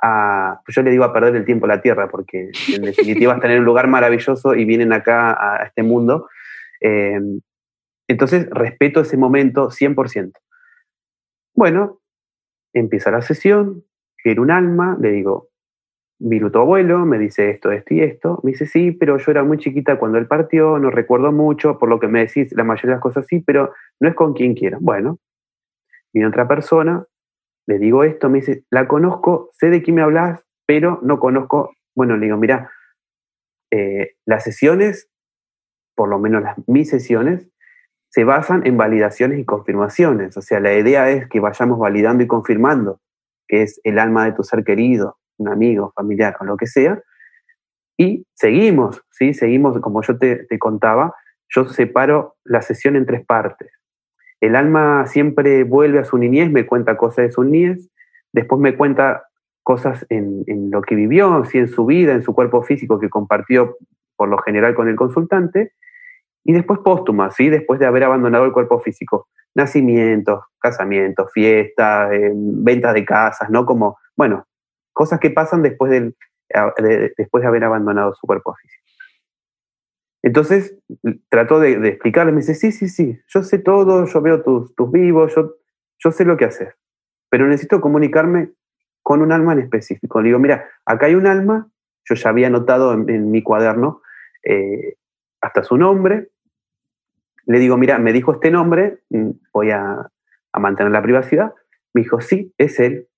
[0.00, 3.34] a, pues yo le digo a perder el tiempo a la Tierra, porque en definitiva
[3.34, 6.28] están en un lugar maravilloso y vienen acá a este mundo
[6.80, 7.20] eh,
[8.08, 10.32] entonces, respeto ese momento 100%.
[11.54, 12.00] Bueno,
[12.72, 13.84] empieza la sesión,
[14.16, 15.50] quiero un alma, le digo,
[16.18, 18.40] vino tu abuelo, me dice esto, esto y esto.
[18.42, 21.88] Me dice, sí, pero yo era muy chiquita cuando él partió, no recuerdo mucho, por
[21.88, 24.54] lo que me decís, la mayoría de las cosas sí, pero no es con quien
[24.54, 24.78] quiera.
[24.80, 25.18] Bueno,
[26.12, 27.04] viene otra persona,
[27.66, 31.72] le digo esto, me dice, la conozco, sé de quién me hablas, pero no conozco.
[31.94, 32.70] Bueno, le digo, mira,
[33.70, 35.10] eh, las sesiones
[35.98, 37.48] por lo menos las, mis sesiones,
[38.08, 40.36] se basan en validaciones y confirmaciones.
[40.36, 43.00] O sea, la idea es que vayamos validando y confirmando
[43.48, 47.02] que es el alma de tu ser querido, un amigo, familiar o lo que sea,
[47.96, 49.34] y seguimos, ¿sí?
[49.34, 51.16] Seguimos, como yo te, contaba,
[51.48, 53.72] yo separo la sesión en tres partes.
[54.40, 57.90] El alma siempre vuelve a su niñez, me cuenta cosas de su niñez,
[58.32, 59.24] después me cuenta
[59.64, 61.58] cosas en, en lo que vivió, ¿sí?
[61.58, 63.76] en su vida, en su cuerpo físico que compartió
[64.18, 65.72] por lo general con el consultante,
[66.48, 67.50] y después póstuma, ¿sí?
[67.50, 69.28] después de haber abandonado el cuerpo físico.
[69.54, 73.66] Nacimientos, casamientos, fiestas, eh, ventas de casas, ¿no?
[73.66, 74.46] Como, bueno,
[74.94, 76.16] cosas que pasan después, del,
[76.78, 78.82] de, después de haber abandonado su cuerpo físico.
[80.22, 80.74] Entonces
[81.28, 84.74] trató de, de, explicarle, me dice, sí, sí, sí, yo sé todo, yo veo tus,
[84.74, 85.56] tus vivos, yo,
[85.98, 86.76] yo sé lo que hacer,
[87.28, 88.52] pero necesito comunicarme
[89.02, 90.22] con un alma en específico.
[90.22, 91.68] Le digo, mira, acá hay un alma,
[92.04, 94.00] yo ya había anotado en, mi cuaderno
[94.42, 94.94] eh,
[95.42, 96.30] hasta su nombre,
[97.48, 100.10] le digo, mira, me dijo este nombre, mm, voy a,
[100.58, 101.54] mantener la privacidad.
[101.94, 103.08] Me dijo, sí, es él.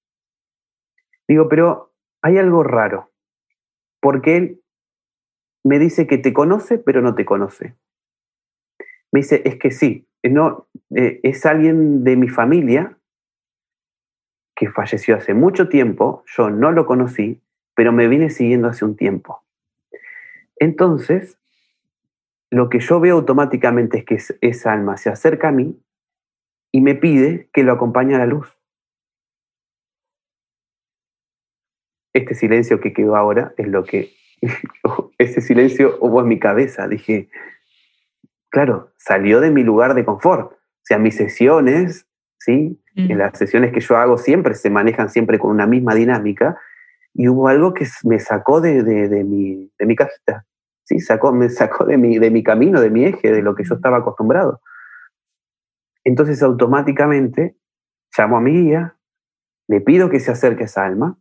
[1.27, 3.11] Digo, pero hay algo raro,
[3.99, 4.63] porque él
[5.65, 7.77] me dice que te conoce, pero no te conoce.
[9.11, 12.99] Me dice, es que sí, no, eh, es alguien de mi familia
[14.55, 17.41] que falleció hace mucho tiempo, yo no lo conocí,
[17.75, 19.43] pero me viene siguiendo hace un tiempo.
[20.57, 21.40] Entonces,
[22.51, 25.81] lo que yo veo automáticamente es que esa alma se acerca a mí
[26.73, 28.57] y me pide que lo acompañe a la luz.
[32.13, 34.13] Este silencio que quedó ahora es lo que
[35.19, 36.89] ese silencio hubo en mi cabeza.
[36.89, 37.31] Dije,
[38.49, 40.53] claro, salió de mi lugar de confort.
[40.53, 42.09] O sea, mis sesiones,
[42.39, 42.83] ¿sí?
[42.97, 43.13] Mm.
[43.13, 46.59] En las sesiones que yo hago siempre se manejan siempre con una misma dinámica
[47.15, 50.47] y hubo algo que me sacó de, de, de mi, de mi cajita.
[50.85, 50.97] ¿Sí?
[51.33, 53.99] Me sacó de mi, de mi camino, de mi eje, de lo que yo estaba
[53.99, 54.61] acostumbrado.
[56.05, 57.57] Entonces automáticamente
[58.17, 58.97] llamo a mi guía,
[59.69, 61.19] le pido que se acerque a esa alma,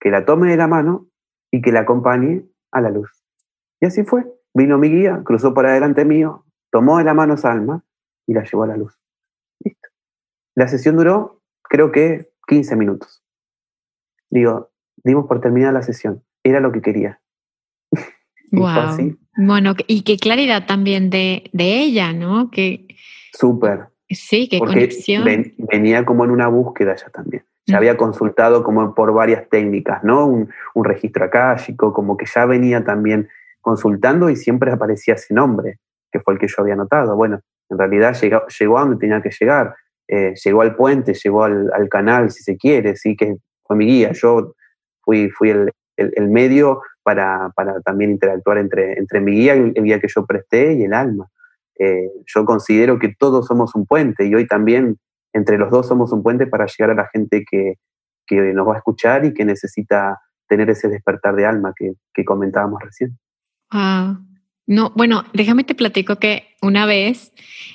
[0.00, 1.08] que la tome de la mano
[1.50, 3.24] y que la acompañe a la luz.
[3.80, 4.24] Y así fue.
[4.54, 7.84] Vino mi guía, cruzó por adelante mío, tomó de la mano esa alma
[8.26, 8.98] y la llevó a la luz.
[9.60, 9.88] Listo.
[10.54, 13.24] La sesión duró, creo que, 15 minutos.
[14.30, 14.70] Digo,
[15.02, 16.24] dimos por terminada la sesión.
[16.42, 17.20] Era lo que quería.
[18.54, 19.16] Wow.
[19.36, 22.50] Bueno, y qué claridad también de, de ella, ¿no?
[22.50, 22.86] Que
[23.32, 23.88] súper.
[24.08, 25.24] Sí, qué conexión.
[25.58, 27.44] venía como en una búsqueda ya también.
[27.66, 30.26] Ya había consultado como por varias técnicas, ¿no?
[30.26, 33.28] Un, un registro akáshico, como que ya venía también
[33.62, 35.78] consultando y siempre aparecía ese nombre,
[36.12, 37.16] que fue el que yo había notado.
[37.16, 37.40] Bueno,
[37.70, 39.74] en realidad llegó, llegó a donde tenía que llegar,
[40.06, 43.86] eh, llegó al puente, llegó al, al, canal, si se quiere, sí, que fue mi
[43.86, 44.12] guía.
[44.12, 44.54] Yo
[45.02, 50.00] fui, fui el, el, medio para, para, también interactuar entre, entre mi guía, el, guía
[50.00, 51.28] que yo presté y el alma.
[51.78, 54.98] Eh, yo considero que todos somos un puente y hoy también
[55.32, 57.74] entre los dos somos un puente para llegar a la gente que,
[58.26, 62.24] que nos va a escuchar y que necesita tener ese despertar de alma que, que
[62.24, 63.18] comentábamos recién.
[64.66, 67.32] No, bueno, déjame te platico que una vez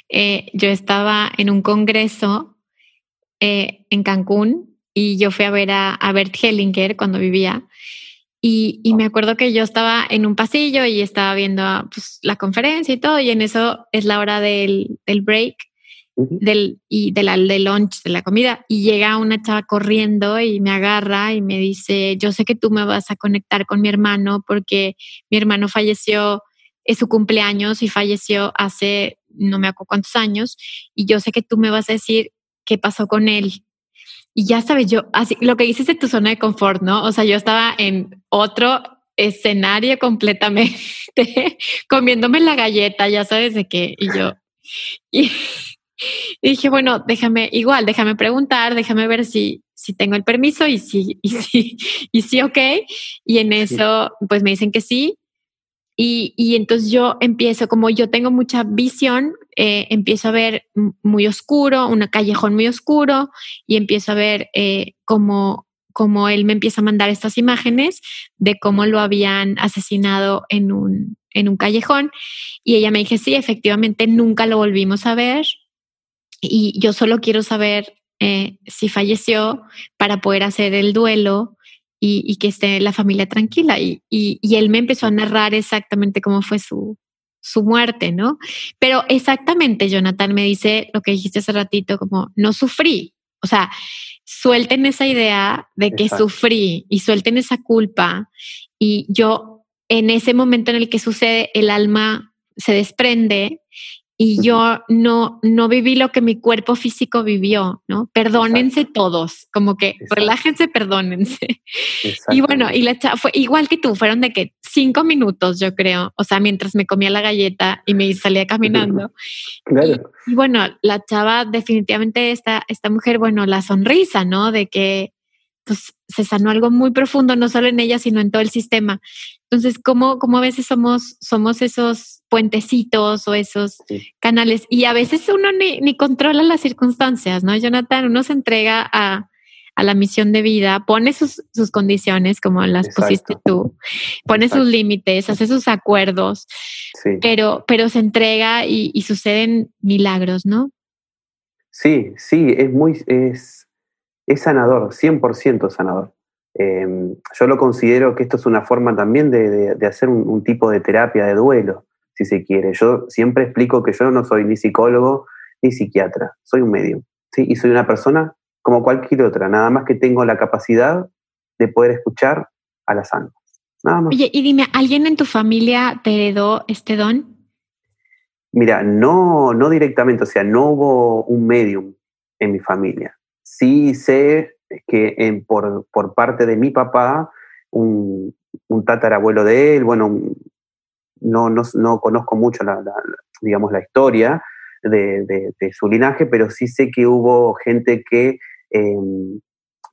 [0.08, 2.58] eh, yo estaba en un congreso
[3.39, 7.63] eh, en Cancún y yo fui a ver a, a Bert Hellinger cuando vivía
[8.41, 12.38] y, y, me acuerdo que yo estaba en un pasillo y estaba viendo pues, la
[12.38, 15.56] conferencia y todo, y en eso es la hora del, del break
[16.15, 20.60] del, y de la, del lunch, de la comida, y llega una chava corriendo y
[20.60, 23.89] me agarra y me dice, yo sé que tú me vas a conectar con mi
[23.89, 24.95] hermano porque
[25.30, 26.43] mi hermano falleció,
[26.84, 30.58] es su cumpleaños y falleció hace no me acuerdo cuántos años,
[30.95, 32.32] y yo sé que tú me vas a decir
[32.65, 33.63] qué pasó con él
[34.39, 37.04] y ya sabes, yo, así, lo que dices de tu zona de confort, ¿no?
[37.04, 38.82] O sea, yo estaba en otro
[39.17, 40.78] escenario completamente,
[41.89, 44.36] comiéndome la galleta, ya sabes de qué, y yo,
[45.12, 45.23] y,
[46.41, 50.78] y, dije, bueno, déjame, igual, déjame preguntar, déjame ver si, si tengo el permiso y
[50.78, 51.75] si, y si,
[52.13, 52.58] y si, ok.
[53.25, 55.17] Y en eso, pues me dicen que sí.
[56.02, 60.64] Y, entonces yo empiezo, como yo tengo mucha visión, eh, empiezo a ver
[61.04, 63.32] muy oscuro, un callejón muy oscuro,
[63.68, 65.68] y empiezo a ver eh, cómo,
[66.30, 68.00] él me empieza a mandar estas imágenes
[68.38, 72.12] de cómo lo habían asesinado en un, en un callejón.
[72.64, 75.48] Y ella me dije, sí, efectivamente, nunca lo volvimos a ver.
[76.40, 79.64] Y yo solo quiero saber eh, si falleció
[79.98, 81.58] para poder hacer el duelo
[82.00, 83.80] y, y, que esté la familia tranquila.
[83.80, 86.98] Y, y, y, él me empezó a narrar exactamente cómo fue su,
[87.42, 88.38] su muerte, ¿no?
[88.80, 93.14] Pero exactamente, Jonathan, me dice lo que dijiste hace ratito, como no sufrí.
[93.42, 93.72] O sea,
[94.26, 96.30] suelten esa idea de que Exacto.
[96.30, 98.30] sufrí y suelten esa culpa.
[98.78, 103.62] Y yo, en ese momento en el que sucede, el alma se desprende
[104.21, 108.10] y yo no, no viví lo que mi cuerpo físico vivió, ¿no?
[108.12, 111.39] Perdónense todos, como que relájense, perdónense.
[112.32, 116.13] Y bueno, y la fue igual que tú, fueron de que cinco minutos, yo creo,
[116.17, 119.13] o sea, mientras me comía la galleta y me salía caminando.
[119.63, 120.12] claro.
[120.27, 124.51] y, bueno, la chava definitivamente, esta, esta mujer, bueno, la sonrisa, ¿no?
[124.51, 125.13] De que
[125.63, 128.99] pues se sanó algo muy profundo, no solo en ella, sino en todo el sistema.
[129.52, 133.78] Entonces, ¿cómo, cómo a veces somos, somos esos puentecitos o esos
[134.20, 134.68] canales?
[134.70, 137.58] Y a veces uno ni, ni, controla las circunstancias, ¿no?
[137.58, 139.30] Jonathan, uno se entrega a,
[139.74, 143.76] a la misión de vida, pone sus, sus condiciones como las pusiste tú,
[144.26, 146.48] pone sus límites, hace sus acuerdos,
[147.22, 150.70] pero, pero se entrega y, y suceden milagros, ¿no?
[151.72, 153.68] Sí, sí, es muy, es,
[154.28, 156.14] es sanador, 100% sanador.
[156.56, 160.80] Em, yo lo considero que esto es una forma también de, hacer un, tipo de
[160.80, 161.86] terapia de duelo,
[162.16, 162.74] si se quiere.
[162.74, 165.28] Yo siempre explico que yo no soy ni psicólogo
[165.62, 167.02] ni psiquiatra, soy un medio,
[167.34, 167.46] ¿sí?
[167.48, 171.10] Y soy una persona como cualquier otra, nada más que tengo la capacidad
[171.58, 172.50] de poder escuchar
[172.86, 173.34] a las almas.
[173.84, 174.16] Nada más.
[174.16, 177.38] Oye, y dime, ¿alguien en tu familia te heredó este don?
[178.52, 181.94] Mira, no, no directamente, o sea, no hubo un medium
[182.40, 183.18] en mi familia.
[183.44, 187.29] Sí sé que por, por, parte de mi papá,
[187.71, 188.36] un,
[188.67, 190.19] un tatarabuelo de él, bueno,
[191.21, 192.82] no, no, no conozco mucho la,
[193.41, 194.43] digamos, la historia
[194.84, 199.39] de, su linaje, pero sí sé que hubo gente que em,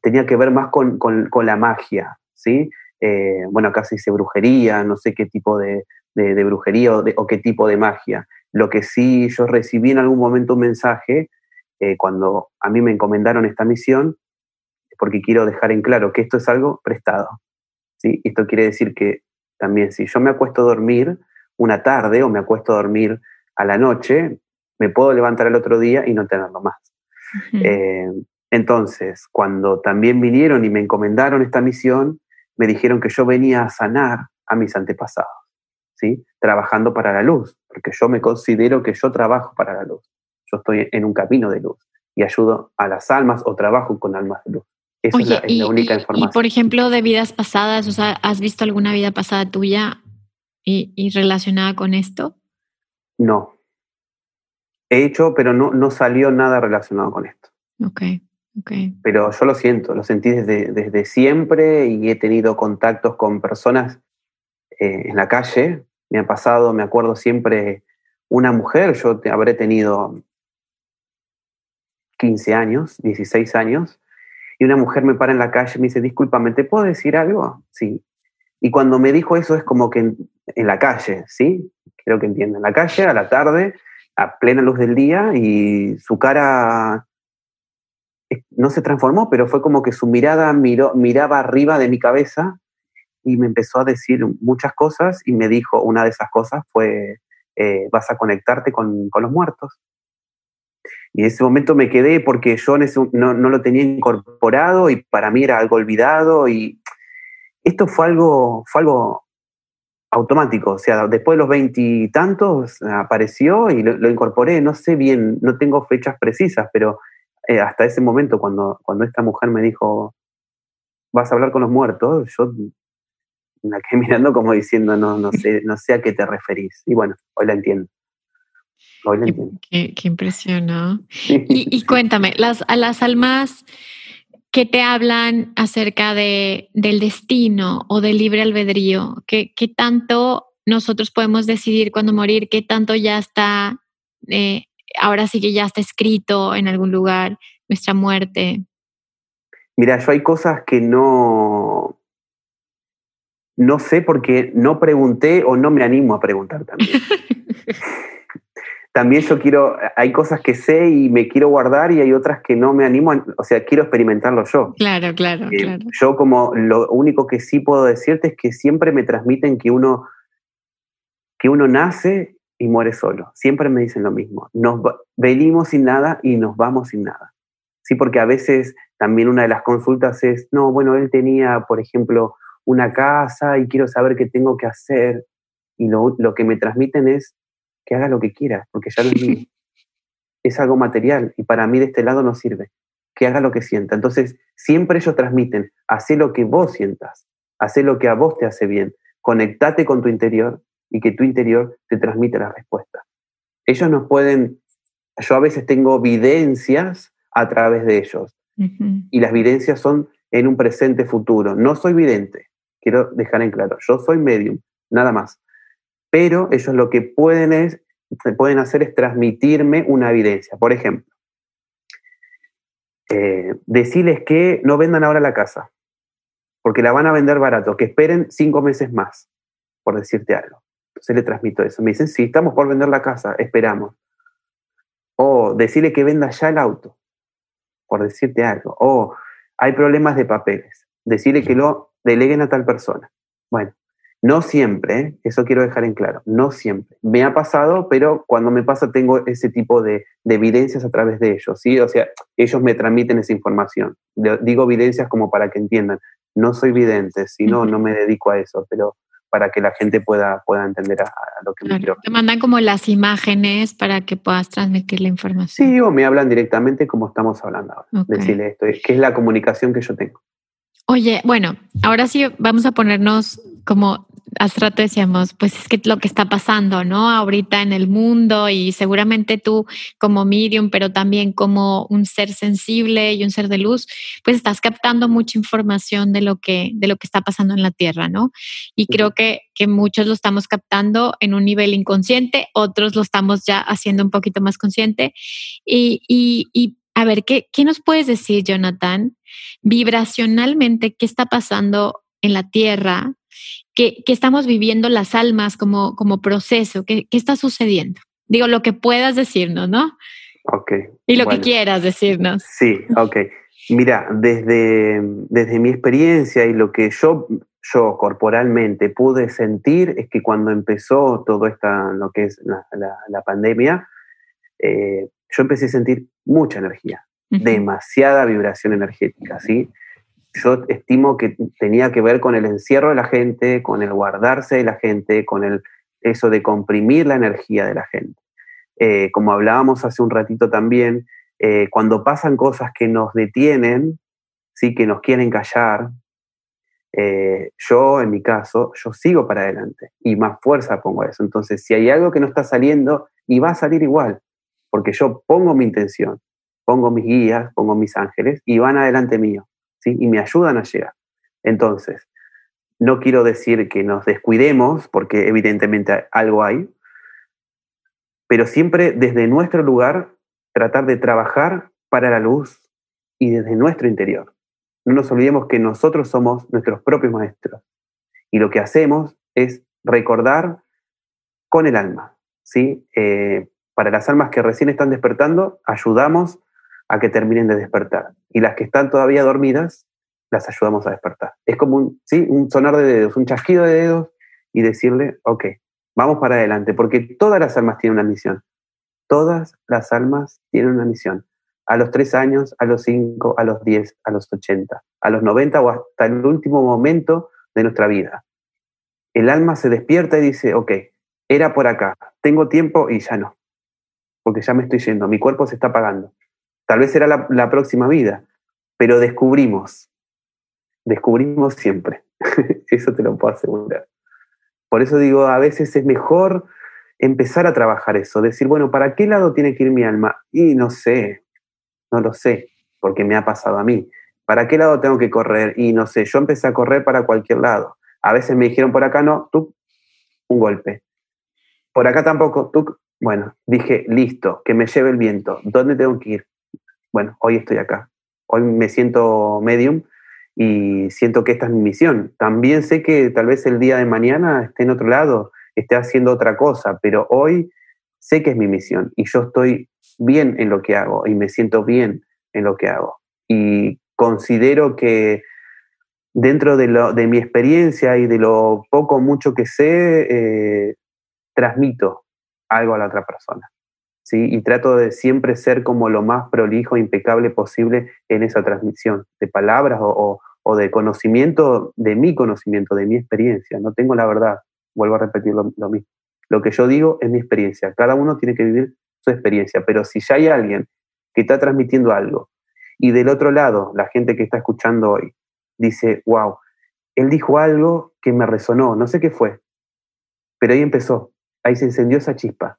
[0.02, 2.70] tenía que ver más con, con, la magia, ¿sí?
[3.00, 5.84] Eh, bueno, acá se dice brujería, no sé qué tipo de,
[6.14, 8.26] de brujería o, o, qué tipo de magia.
[8.52, 11.28] Lo que sí yo recibí en algún momento un mensaje
[11.78, 14.16] eh, cuando a mí me encomendaron esta misión,
[14.98, 17.40] porque quiero dejar en claro que esto es algo prestado.
[17.96, 18.20] ¿sí?
[18.24, 19.22] Esto quiere decir que
[19.58, 21.18] también si yo me acuesto a dormir
[21.56, 23.20] una tarde o me acuesto a dormir
[23.56, 24.38] a la noche,
[24.78, 26.76] me puedo levantar el otro día y no tenerlo más.
[27.52, 28.08] Eh,
[28.50, 32.20] entonces, cuando también vinieron y me encomendaron esta misión,
[32.56, 35.30] me dijeron que yo venía a sanar a mis antepasados,
[35.94, 36.24] ¿sí?
[36.38, 40.08] trabajando para la luz, porque yo me considero que yo trabajo para la luz
[40.50, 41.78] yo estoy en un camino de luz
[42.14, 44.64] y ayudo a las almas o trabajo con almas de luz.
[45.08, 46.30] Esa es, la, única información.
[46.30, 50.02] Y por ejemplo, de vidas pasadas, o sea, ¿has visto alguna vida pasada tuya
[50.64, 52.36] y, relacionada con esto?
[53.18, 53.54] No.
[54.90, 57.50] He hecho, pero no, no salió nada relacionado con esto.
[57.84, 58.02] Ok,
[58.58, 58.72] ok.
[59.02, 63.98] Pero yo lo siento, lo sentí desde, desde siempre y he tenido contactos con personas
[64.78, 65.84] eh, en la calle.
[66.10, 67.82] Me ha pasado, me acuerdo siempre,
[68.28, 70.22] una mujer, yo habré tenido
[72.18, 74.00] 15 años, 16 años,
[74.58, 77.16] y una mujer me para en la calle y me dice, discúlpame, ¿te puedo decir
[77.16, 77.62] algo?
[77.70, 78.02] Sí.
[78.60, 81.70] Y cuando me dijo eso es como que en, la calle, ¿sí?
[82.04, 83.74] Creo que entienden, en la calle, a la tarde,
[84.16, 87.06] a plena luz del día, y su cara
[88.50, 92.58] no se transformó, pero fue como que su mirada miró, miraba arriba de mi cabeza
[93.22, 97.18] y me empezó a decir muchas cosas y me dijo, una de esas cosas fue,
[97.56, 99.78] eh, vas a conectarte con, con los muertos.
[101.16, 105.30] Y en ese momento me quedé porque yo no, no, lo tenía incorporado y para
[105.30, 106.78] mí era algo olvidado y
[107.64, 109.24] esto fue algo, fue algo
[110.10, 115.56] automático, o sea, después de los veintitantos apareció y lo, incorporé, no sé bien, no
[115.56, 117.00] tengo fechas precisas, pero
[117.48, 120.14] eh, hasta ese momento cuando, cuando esta mujer me dijo,
[121.14, 122.52] vas a hablar con los muertos, yo
[123.62, 126.82] me quedé mirando como diciendo, no, no, sé, no sé a qué te referís.
[126.84, 127.88] Y bueno, hoy la entiendo.
[129.70, 133.64] Qué, qué, impresión, y, cuéntame, las, a las almas
[134.50, 141.10] que te hablan acerca de, del destino o del libre albedrío, ¿qué, qué tanto nosotros
[141.10, 142.48] podemos decidir cuándo morir?
[142.48, 143.80] ¿Qué tanto ya está,
[144.28, 144.64] eh,
[145.00, 148.64] ahora sí que ya está escrito en algún lugar nuestra muerte?
[149.76, 152.00] Mira, yo hay cosas que no,
[153.56, 156.90] no sé porque no pregunté o no me animo a preguntar también.
[158.96, 162.56] también yo quiero, hay cosas que sé y me quiero guardar y hay otras que
[162.56, 164.72] no me animo, o sea, quiero experimentarlo yo.
[164.78, 165.84] Claro, claro, eh, claro.
[166.00, 170.08] Yo como lo único que sí puedo decirte es que siempre me transmiten que uno,
[171.38, 173.32] que uno nace y muere solo.
[173.34, 174.48] Siempre me dicen lo mismo.
[174.54, 174.80] Nos
[175.14, 177.34] venimos sin nada y nos vamos sin nada.
[177.82, 181.80] Sí, porque a veces también una de las consultas es, no, bueno, él tenía, por
[181.80, 185.26] ejemplo, una casa y quiero saber qué tengo que hacer.
[185.76, 187.34] Y lo, lo que me transmiten es,
[187.86, 189.46] que haga lo que quiera, porque ya lo es
[190.46, 192.70] es algo material y para mí de este lado no sirve.
[193.14, 193.94] Que haga lo que sienta.
[193.94, 197.26] Entonces, siempre ellos transmiten, hace lo que vos sientas,
[197.58, 201.24] hace lo que a vos te hace bien, conectate con tu interior y que tu
[201.24, 203.04] interior te transmite la respuesta.
[203.64, 204.60] Ellos nos pueden,
[205.18, 208.36] yo a veces tengo videncias a través de ellos.
[209.10, 211.54] Y las videncias son en un presente futuro.
[211.54, 212.46] No soy vidente,
[212.80, 213.76] quiero dejar en claro.
[213.86, 215.38] Yo soy medium, nada más.
[216.16, 217.78] Pero ellos lo que pueden, es,
[218.38, 220.56] pueden hacer es transmitirme una evidencia.
[220.56, 221.14] Por ejemplo,
[223.10, 225.72] eh, decirles que no vendan ahora la casa,
[226.62, 229.28] porque la van a vender barato, que esperen cinco meses más,
[229.82, 230.62] por decirte algo.
[230.94, 231.82] Entonces le transmito eso.
[231.82, 233.94] Me dicen, sí, estamos por vender la casa, esperamos.
[235.16, 236.96] O decirle que venda ya el auto,
[237.86, 238.74] por decirte algo.
[238.80, 239.14] O
[239.58, 243.12] hay problemas de papeles, decirle que lo deleguen a tal persona.
[243.50, 243.74] Bueno,
[244.26, 246.96] no siempre, eso quiero dejar en claro, no siempre.
[247.00, 251.34] Me ha pasado, pero cuando me pasa tengo ese tipo de, evidencias a través de
[251.34, 251.78] ellos, ¿sí?
[251.78, 253.94] O sea, ellos me transmiten esa información.
[254.42, 256.00] Digo evidencias como para que entiendan.
[256.34, 258.96] No soy vidente, si no, no me dedico a eso, pero
[259.30, 261.12] para que la gente pueda, pueda entender a,
[261.44, 261.96] lo que me quiero.
[262.02, 265.68] Te mandan como las imágenes para que puedas transmitir la información.
[265.68, 268.04] Sí, o me hablan directamente como estamos hablando ahora.
[268.08, 270.20] Decirle esto, que es la comunicación que yo tengo.
[270.88, 274.06] Oye, bueno, ahora sí vamos a ponernos como
[274.38, 277.10] hace rato decíamos, pues es que lo que está pasando, ¿no?
[277.10, 279.66] Ahorita en el mundo y seguramente tú
[279.98, 283.86] como medium, pero también como un ser sensible y un ser de luz,
[284.24, 287.70] pues estás captando mucha información de lo que, de lo que está pasando en la
[287.70, 288.30] Tierra, ¿no?
[288.74, 293.44] Y creo que, que muchos lo estamos captando en un nivel inconsciente, otros lo estamos
[293.46, 295.14] ya haciendo un poquito más consciente.
[295.64, 299.16] Y, y, y a ver, ¿qué, ¿qué nos puedes decir, Jonathan?
[299.62, 303.14] Vibracionalmente, ¿qué está pasando en la Tierra
[303.76, 306.84] que, estamos viviendo las almas como, como proceso?
[306.84, 308.00] ¿Qué, ¿Qué, está sucediendo?
[308.26, 309.92] Digo, lo que puedas decirnos, ¿no?
[310.44, 310.72] Ok.
[311.06, 312.42] Y lo que quieras decirnos.
[312.42, 313.16] Sí, ok.
[313.70, 317.28] Mira, desde, desde mi experiencia y lo que yo,
[317.72, 322.64] yo corporalmente pude sentir es que cuando empezó todo esta, lo que es la,
[323.08, 323.88] la, pandemia,
[324.58, 329.68] eh, yo empecé a sentir mucha energía, demasiada vibración energética, ¿sí?
[330.42, 334.56] Yo estimo que tenía que ver con el encierro de la gente, con el guardarse
[334.56, 335.62] de la gente, con el,
[336.00, 338.20] eso de comprimir la energía de la gente.
[338.78, 341.06] Eh, como hablábamos hace un ratito también,
[341.38, 343.98] eh, cuando pasan cosas que nos detienen,
[344.54, 345.90] sí, que nos quieren callar,
[346.92, 351.22] eh, yo en mi caso, yo sigo para adelante y más fuerza pongo a eso.
[351.22, 354.20] Entonces, si hay algo que no está saliendo, y va a salir igual,
[354.70, 356.20] porque yo pongo mi intención,
[356.64, 359.46] pongo mis guías, pongo mis ángeles y van adelante mío
[359.90, 360.94] y me ayudan a llegar.
[361.42, 362.08] Entonces,
[362.78, 366.68] no quiero decir que nos descuidemos, porque evidentemente algo hay,
[368.28, 370.10] pero siempre desde nuestro lugar
[370.52, 372.60] tratar de trabajar para la luz
[373.18, 374.34] y desde nuestro interior.
[374.84, 377.62] No nos olvidemos que nosotros somos nuestros propios maestros
[378.30, 380.62] y lo que hacemos es recordar
[381.48, 382.16] con el alma.
[382.42, 382.86] ¿sí?
[382.94, 386.38] Eh, para las almas que recién están despertando, ayudamos
[386.88, 388.12] a que terminen de despertar.
[388.30, 389.86] Y las que están todavía dormidas,
[390.30, 391.34] las ayudamos a despertar.
[391.44, 392.26] Es como un, ¿sí?
[392.28, 394.08] un sonar de dedos, un chasquido de dedos
[394.52, 395.44] y decirle, ok,
[395.94, 398.42] vamos para adelante, porque todas las almas tienen una misión.
[399.08, 401.26] Todas las almas tienen una misión.
[401.66, 405.22] A los tres años, a los cinco, a los diez, a los ochenta, a los
[405.22, 408.24] noventa o hasta el último momento de nuestra vida.
[409.14, 410.72] El alma se despierta y dice, ok,
[411.28, 413.36] era por acá, tengo tiempo y ya no,
[414.22, 416.12] porque ya me estoy yendo, mi cuerpo se está apagando.
[416.66, 418.24] Tal vez será la, próxima vida,
[418.76, 419.88] pero descubrimos,
[420.84, 422.04] descubrimos siempre.
[422.70, 423.86] Eso te lo puedo asegurar.
[424.68, 426.44] Por eso digo, a veces es mejor
[426.98, 430.24] empezar a trabajar eso, decir, bueno, ¿para qué lado tiene que ir mi alma?
[430.32, 431.24] Y no sé,
[431.92, 432.50] no lo sé,
[432.80, 433.88] porque me ha pasado a mí.
[434.24, 435.54] ¿Para qué lado tengo que correr?
[435.56, 437.76] Y no sé, yo empecé a correr para cualquier lado.
[438.02, 439.54] A veces me dijeron por acá no, tú,
[440.28, 440.82] un golpe.
[441.72, 445.40] Por acá tampoco, tú, bueno, dije, listo, que me lleve el viento.
[445.44, 446.26] ¿Dónde tengo que ir?
[446.96, 447.90] Bueno, hoy estoy acá,
[448.26, 449.82] hoy me siento medium
[450.34, 452.14] y siento que esta es mi misión.
[452.18, 456.10] También sé que tal vez el día de mañana esté en otro lado, esté haciendo
[456.10, 457.50] otra cosa, pero hoy
[457.98, 459.68] sé que es mi misión y yo estoy
[459.98, 462.00] bien en lo que hago y me siento bien
[462.32, 462.96] en lo que hago.
[463.28, 465.22] Y considero que
[466.14, 470.76] dentro de, lo, de mi experiencia y de lo poco o mucho que sé, eh,
[471.34, 472.06] transmito
[472.48, 473.46] algo a la otra persona.
[474.06, 474.28] ¿Sí?
[474.30, 479.04] Y trato de siempre ser como lo más prolijo, e impecable posible en esa transmisión
[479.20, 480.20] de palabras o,
[480.56, 483.58] de conocimiento, de mi conocimiento, de mi experiencia.
[483.58, 484.38] No tengo la verdad,
[484.76, 485.88] vuelvo a repetir lo, mismo.
[486.28, 487.74] Lo que yo digo es mi experiencia.
[487.74, 490.68] Cada uno tiene que vivir su experiencia, pero si ya hay alguien
[491.12, 492.30] que está transmitiendo algo
[492.78, 495.14] y del otro lado, la gente que está escuchando hoy
[495.58, 496.36] dice, wow,
[496.94, 499.40] él dijo algo que me resonó, no sé qué fue,
[500.38, 501.10] pero ahí empezó,
[501.42, 502.58] ahí se encendió esa chispa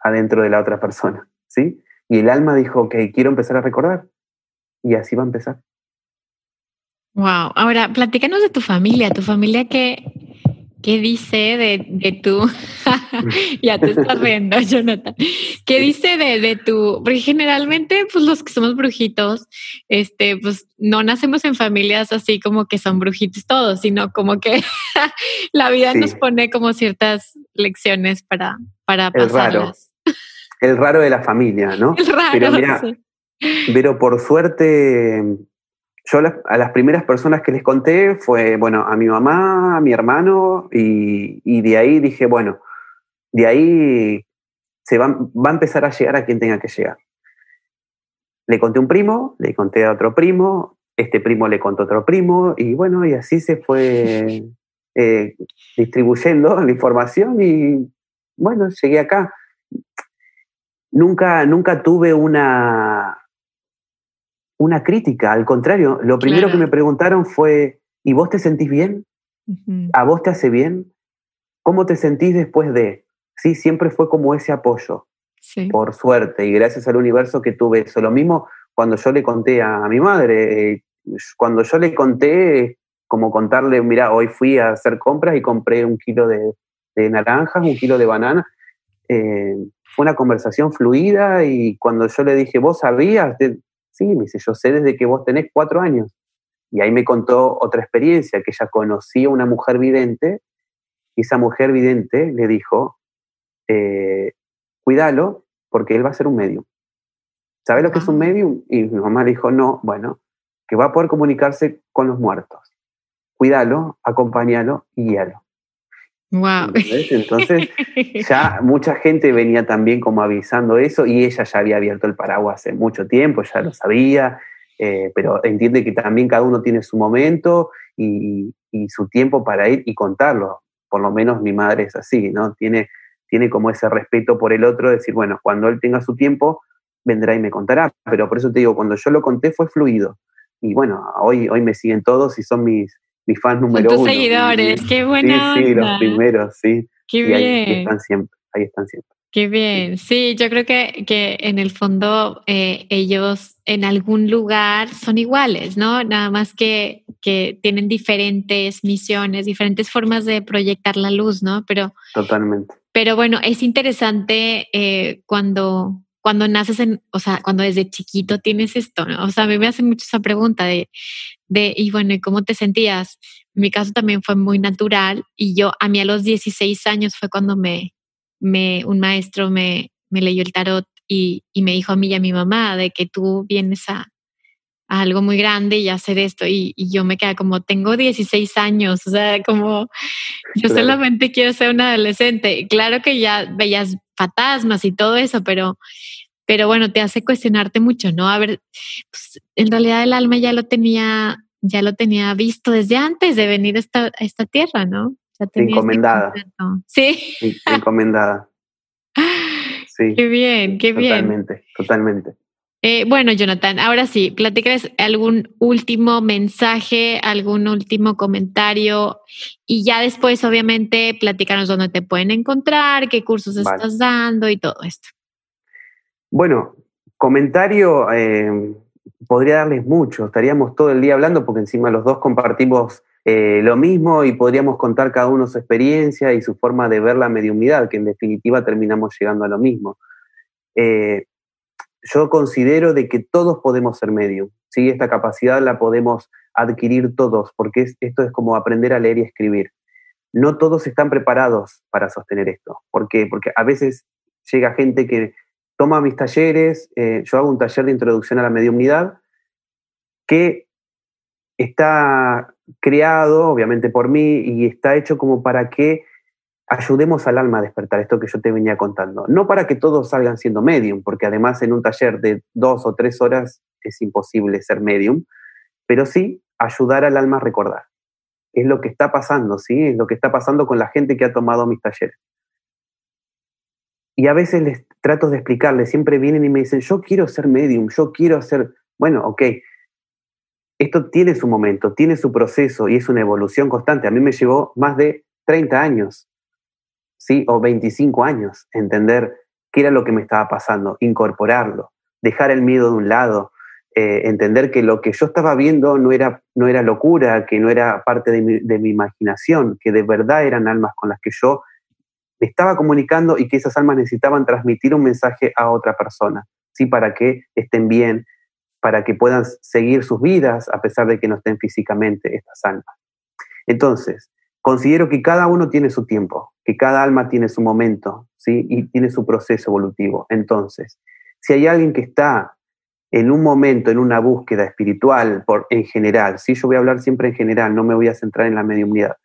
[0.00, 1.82] adentro de la otra persona, ¿sí?
[2.08, 4.06] Y el alma dijo, ok, quiero empezar a recordar.
[4.82, 5.60] Y así va a empezar.
[7.14, 7.52] Wow.
[7.54, 9.10] Ahora, platícanos de tu familia.
[9.10, 10.04] ¿Tu familia qué,
[10.82, 12.48] qué dice de, de tu...
[13.62, 15.16] ya te estás riendo, Jonathan.
[15.64, 17.02] ¿Qué dice de, de tu...
[17.02, 19.48] Porque generalmente, pues los que somos brujitos,
[19.88, 24.62] este, pues no nacemos en familias así como que son brujitos todos, sino como que
[25.52, 29.90] la vida nos pone como ciertas lecciones para, para pasarlas.
[30.04, 30.18] El raro.
[30.60, 31.94] El raro de la familia, ¿no?
[31.98, 32.80] El raro, pero mira,
[33.74, 35.22] pero por suerte
[36.06, 39.92] yo a las primeras personas que les conté fue, bueno, a mi mamá, a mi
[39.92, 42.60] hermano, y, de ahí dije, bueno,
[43.32, 44.24] de ahí
[44.84, 46.96] se va, va, a empezar a llegar a quien tenga que llegar.
[48.46, 51.86] Le conté a un primo, le conté a otro primo, este primo le contó a
[51.86, 54.44] otro primo, y bueno, y así se fue
[54.94, 55.34] eh,
[55.76, 57.90] distribuyendo la información y
[58.36, 59.32] bueno, llegué acá.
[60.90, 63.18] Nunca, nunca tuve una,
[64.58, 69.04] una crítica, al contrario, lo primero que me preguntaron fue, ¿y vos te sentís bien?
[69.92, 70.92] ¿A vos te hace bien?
[71.62, 73.04] ¿Cómo te sentís después de?
[73.36, 75.06] Sí, siempre fue como ese apoyo,
[75.70, 78.00] por suerte, y gracias al universo que tuve eso.
[78.00, 80.84] Lo mismo cuando yo le conté a, mi madre, eh,
[81.36, 85.98] cuando yo le conté, como contarle, mira, hoy fui a hacer compras y compré un
[85.98, 86.52] kilo de,
[86.96, 88.46] naranjas, un kilo de banana.
[89.08, 89.56] Eh,
[89.94, 93.36] fue una conversación fluida y cuando yo le dije, vos sabías,
[93.96, 96.14] Sí, me dice, yo sé desde que vos tenés cuatro años.
[96.70, 100.42] Y ahí me contó otra experiencia, que ella conocía una mujer vidente
[101.14, 102.98] y esa mujer vidente le dijo,
[103.68, 104.32] eh,
[104.84, 106.64] cuídalo porque él va a ser un medium.
[107.66, 108.26] ¿Sabes lo que es un ah.
[108.26, 108.62] medium?
[108.68, 110.20] Y mi mamá le dijo, no, bueno,
[110.68, 112.70] que va a poder comunicarse con los muertos.
[113.38, 115.45] Cuídalo, acompáñalo y guíalo.
[116.32, 116.72] Wow.
[116.74, 117.68] Entonces,
[118.28, 122.56] ya mucha gente venía también como avisando eso y ella ya había abierto el paraguas
[122.56, 124.40] hace mucho tiempo, ya lo sabía,
[124.78, 128.52] eh, pero entiende que también cada uno tiene su momento y,
[128.88, 130.60] su tiempo para ir y contarlo.
[130.90, 132.52] Por lo menos mi madre es así, ¿no?
[132.52, 132.90] Tiene,
[133.26, 136.60] tiene como ese respeto por el otro, decir, bueno, cuando él tenga su tiempo,
[137.04, 137.90] vendrá y me contará.
[138.04, 140.18] Pero por eso te digo, cuando yo lo conté fue fluido.
[140.60, 142.94] Y bueno, hoy, hoy me siguen todos y son mis,
[143.26, 144.10] mis fans número tus uno.
[144.10, 145.54] seguidores, qué buena.
[145.56, 146.88] Sí, sí, los primeros, sí.
[147.08, 147.38] Qué bien.
[147.38, 149.16] Ahí están siempre, ahí están siempre.
[149.32, 149.98] Qué bien.
[149.98, 155.76] Sí, yo creo que, que en el fondo eh, ellos en algún lugar son iguales,
[155.76, 156.02] ¿no?
[156.04, 161.64] Nada más que, que tienen diferentes misiones, diferentes formas de proyectar la luz, ¿no?
[161.66, 161.92] Pero.
[162.14, 162.74] Totalmente.
[162.92, 168.74] Pero bueno, es interesante eh, cuando, cuando naces en, o sea, cuando desde chiquito tienes
[168.74, 169.22] esto, ¿no?
[169.22, 170.90] O sea, a mí me hace mucho esa pregunta de,
[171.46, 173.20] de, y bueno, ¿y cómo te sentías?
[173.54, 177.14] En mi caso también fue muy natural y yo, a mí a los 16 años
[177.14, 177.94] fue cuando me,
[178.40, 182.14] me un maestro me, me leyó el tarot y, y, me dijo a mí y
[182.14, 184.08] a mi mamá de que tú vienes a,
[184.88, 188.56] a algo muy grande y hacer esto y, y, yo me quedé como, tengo 16
[188.56, 189.86] años, o sea, como
[190.56, 192.66] yo solamente quiero ser una adolescente.
[192.68, 195.78] Claro que ya veías fantasmas y todo eso, pero
[196.46, 198.28] pero bueno, te hace cuestionarte mucho, ¿no?
[198.28, 198.60] A ver,
[199.10, 203.48] pues, en realidad el alma ya lo tenía, ya lo tenía visto desde antes de
[203.48, 205.16] venir a esta, esta tierra, ¿no?
[205.38, 206.32] Este encomendada.
[206.86, 207.36] sí.
[207.66, 208.48] encomendada.
[209.88, 210.12] Sí.
[210.14, 211.22] Qué bien, qué bien.
[211.22, 212.36] Totalmente, totalmente.
[212.82, 219.20] Eh, bueno, Jonathan, ahora sí, platícales algún último mensaje, algún último comentario
[219.66, 224.76] y ya después, obviamente, platícanos dónde te pueden encontrar, qué cursos estás dando y todo
[224.84, 225.08] esto.
[226.30, 226.76] Bueno,
[227.16, 228.74] comentario, eh,
[229.26, 233.76] podría darles mucho, estaríamos todo el día hablando porque encima los dos compartimos eh, lo
[233.76, 237.88] mismo y podríamos contar cada uno su experiencia y su forma de ver la mediumidad,
[237.88, 239.98] que en definitiva terminamos llegando a lo mismo.
[240.76, 241.24] Eh,
[242.12, 244.88] yo considero de que todos podemos ser medium, ¿sí?
[244.88, 249.70] esta capacidad la podemos adquirir todos, porque esto es como aprender a leer y escribir.
[250.32, 252.78] No todos están preparados para sostener esto.
[252.90, 253.26] ¿Por qué?
[253.26, 254.04] Porque a veces
[254.50, 255.34] llega gente que
[255.76, 259.18] toma mis talleres, eh, yo hago un taller de introducción a la mediumnidad
[260.26, 260.66] que
[261.58, 266.04] está creado, obviamente, por mí y está hecho como para que
[266.68, 269.26] ayudemos al alma a despertar, esto que yo te venía contando.
[269.28, 272.94] No para que todos salgan siendo medium, porque además en un taller de dos o
[272.94, 275.24] tres horas es imposible ser medium,
[275.86, 277.84] pero sí ayudar al alma a recordar.
[278.52, 279.88] Es lo que está pasando, ¿sí?
[279.88, 282.16] Es lo que está pasando con la gente que ha tomado mis talleres.
[284.16, 287.46] Y a veces les trato de explicarles, siempre vienen y me dicen, yo quiero ser
[287.48, 289.42] medium, yo quiero hacer, bueno, ok,
[290.78, 294.08] esto tiene su momento, tiene su proceso y es una evolución constante.
[294.08, 296.28] A mí me llevó más de 30 años,
[297.26, 297.44] ¿sí?
[297.48, 299.34] O 25 años entender
[299.72, 301.90] qué era lo que me estaba pasando, incorporarlo,
[302.22, 303.52] dejar el miedo de un lado,
[303.94, 307.68] eh, entender que lo que yo estaba viendo no era, no era locura, que no
[307.68, 311.30] era parte de mi, de mi imaginación, que de verdad eran almas con las que
[311.32, 311.62] yo
[312.38, 316.86] estaba comunicando y que esas almas necesitaban transmitir un mensaje a otra persona, ¿sí?
[316.86, 318.24] para que estén bien,
[318.80, 322.84] para que puedan seguir sus vidas a pesar de que no estén físicamente estas almas.
[323.66, 324.30] Entonces,
[324.66, 328.66] considero que cada uno tiene su tiempo, que cada alma tiene su momento, ¿sí?
[328.68, 330.26] Y tiene su proceso evolutivo.
[330.28, 330.98] Entonces,
[331.38, 332.56] si hay alguien que está
[333.12, 336.54] en un momento, en una búsqueda espiritual, por, en general, ¿sí?
[336.54, 339.16] yo voy a hablar siempre en general, no me voy a centrar en la mediunidad,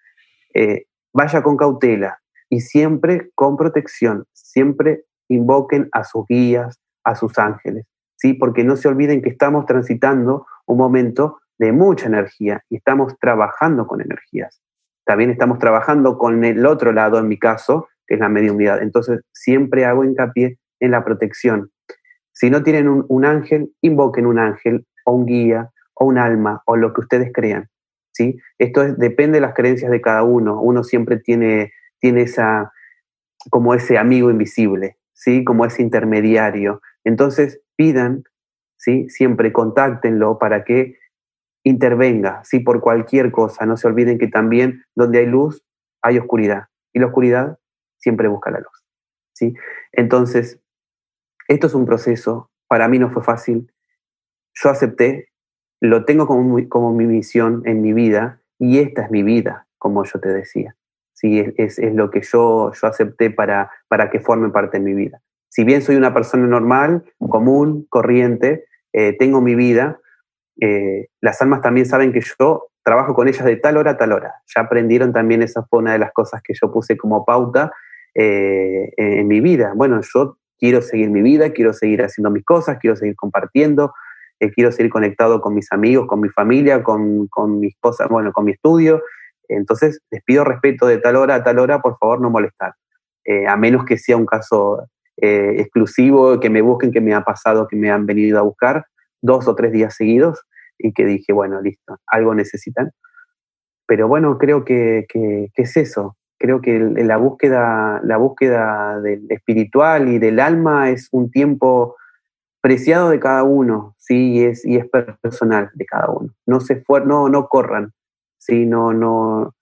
[0.53, 7.39] eh, vaya con cautela, y siempre con protección, siempre invoquen a sus guías, a sus
[7.39, 8.35] ángeles, ¿sí?
[8.35, 13.87] Porque no se olviden que estamos transitando un momento de mucha energía y estamos trabajando
[13.87, 14.61] con energías.
[15.05, 18.81] También estamos trabajando con el otro lado, en mi caso, que es la mediunidad.
[18.81, 21.71] Entonces, siempre hago hincapié en la protección.
[22.33, 26.75] Si no tienen un, ángel, invoquen un ángel o un guía o un alma o
[26.75, 27.67] lo que ustedes crean.
[28.11, 28.37] ¿sí?
[28.57, 30.59] Esto es, depende de las creencias de cada uno.
[30.61, 31.71] Uno siempre tiene
[32.01, 32.73] tiene esa,
[33.49, 35.45] como ese amigo invisible, ¿sí?
[35.45, 36.81] Como ese intermediario.
[37.05, 38.23] Entonces, pidan,
[38.75, 39.07] ¿sí?
[39.09, 40.97] Siempre contáctenlo para que
[41.63, 42.59] intervenga, ¿sí?
[42.59, 43.65] Por cualquier cosa.
[43.65, 45.63] No se olviden que también donde hay luz,
[46.01, 46.67] hay oscuridad.
[46.93, 47.59] Y la oscuridad
[47.97, 48.85] siempre busca la luz,
[49.33, 49.53] ¿sí?
[49.91, 50.59] Entonces,
[51.47, 52.49] esto es un proceso.
[52.67, 53.71] Para mí no fue fácil.
[54.53, 55.29] Yo acepté,
[55.79, 60.03] lo tengo como, como mi misión en mi vida y esta es mi vida, como
[60.03, 60.75] yo te decía.
[61.13, 61.39] ¿sí?
[61.57, 65.21] es, es, lo que yo, yo acepté para, para que forme parte de mi vida.
[65.49, 69.99] Si bien soy una persona normal, común, corriente, eh, tengo mi vida,
[70.59, 74.11] eh, las almas también saben que yo trabajo con ellas de tal hora a tal
[74.11, 74.33] hora.
[74.53, 77.71] Ya aprendieron también, esa fue una de las cosas que yo puse como pauta
[78.15, 79.73] eh, en mi vida.
[79.75, 83.93] Bueno, yo quiero seguir mi vida, quiero seguir haciendo mis cosas, quiero seguir compartiendo,
[84.55, 88.45] quiero seguir conectado con mis amigos, con mi familia, con, con mis cosas, bueno, con
[88.45, 89.01] mi estudio,
[89.57, 92.73] entonces, les pido respeto de tal hora a tal hora, por favor, no molestar.
[93.25, 94.87] Eh, a menos que sea un caso
[95.17, 98.85] eh, exclusivo, que me busquen, que me ha pasado, que me han venido a buscar
[99.21, 100.41] dos o tres días seguidos
[100.77, 102.91] y que dije, bueno, listo, algo necesitan.
[103.87, 105.05] Pero bueno, creo que,
[105.55, 106.17] es eso.
[106.39, 111.95] Creo que la búsqueda, la búsqueda del espiritual y del alma es un tiempo
[112.61, 114.33] preciado de cada uno, ¿sí?
[114.33, 114.85] Y es, y es
[115.21, 116.33] personal de cada uno.
[116.45, 117.91] No, se no, no corran,
[118.39, 118.65] ¿sí?
[118.65, 119.53] No, no,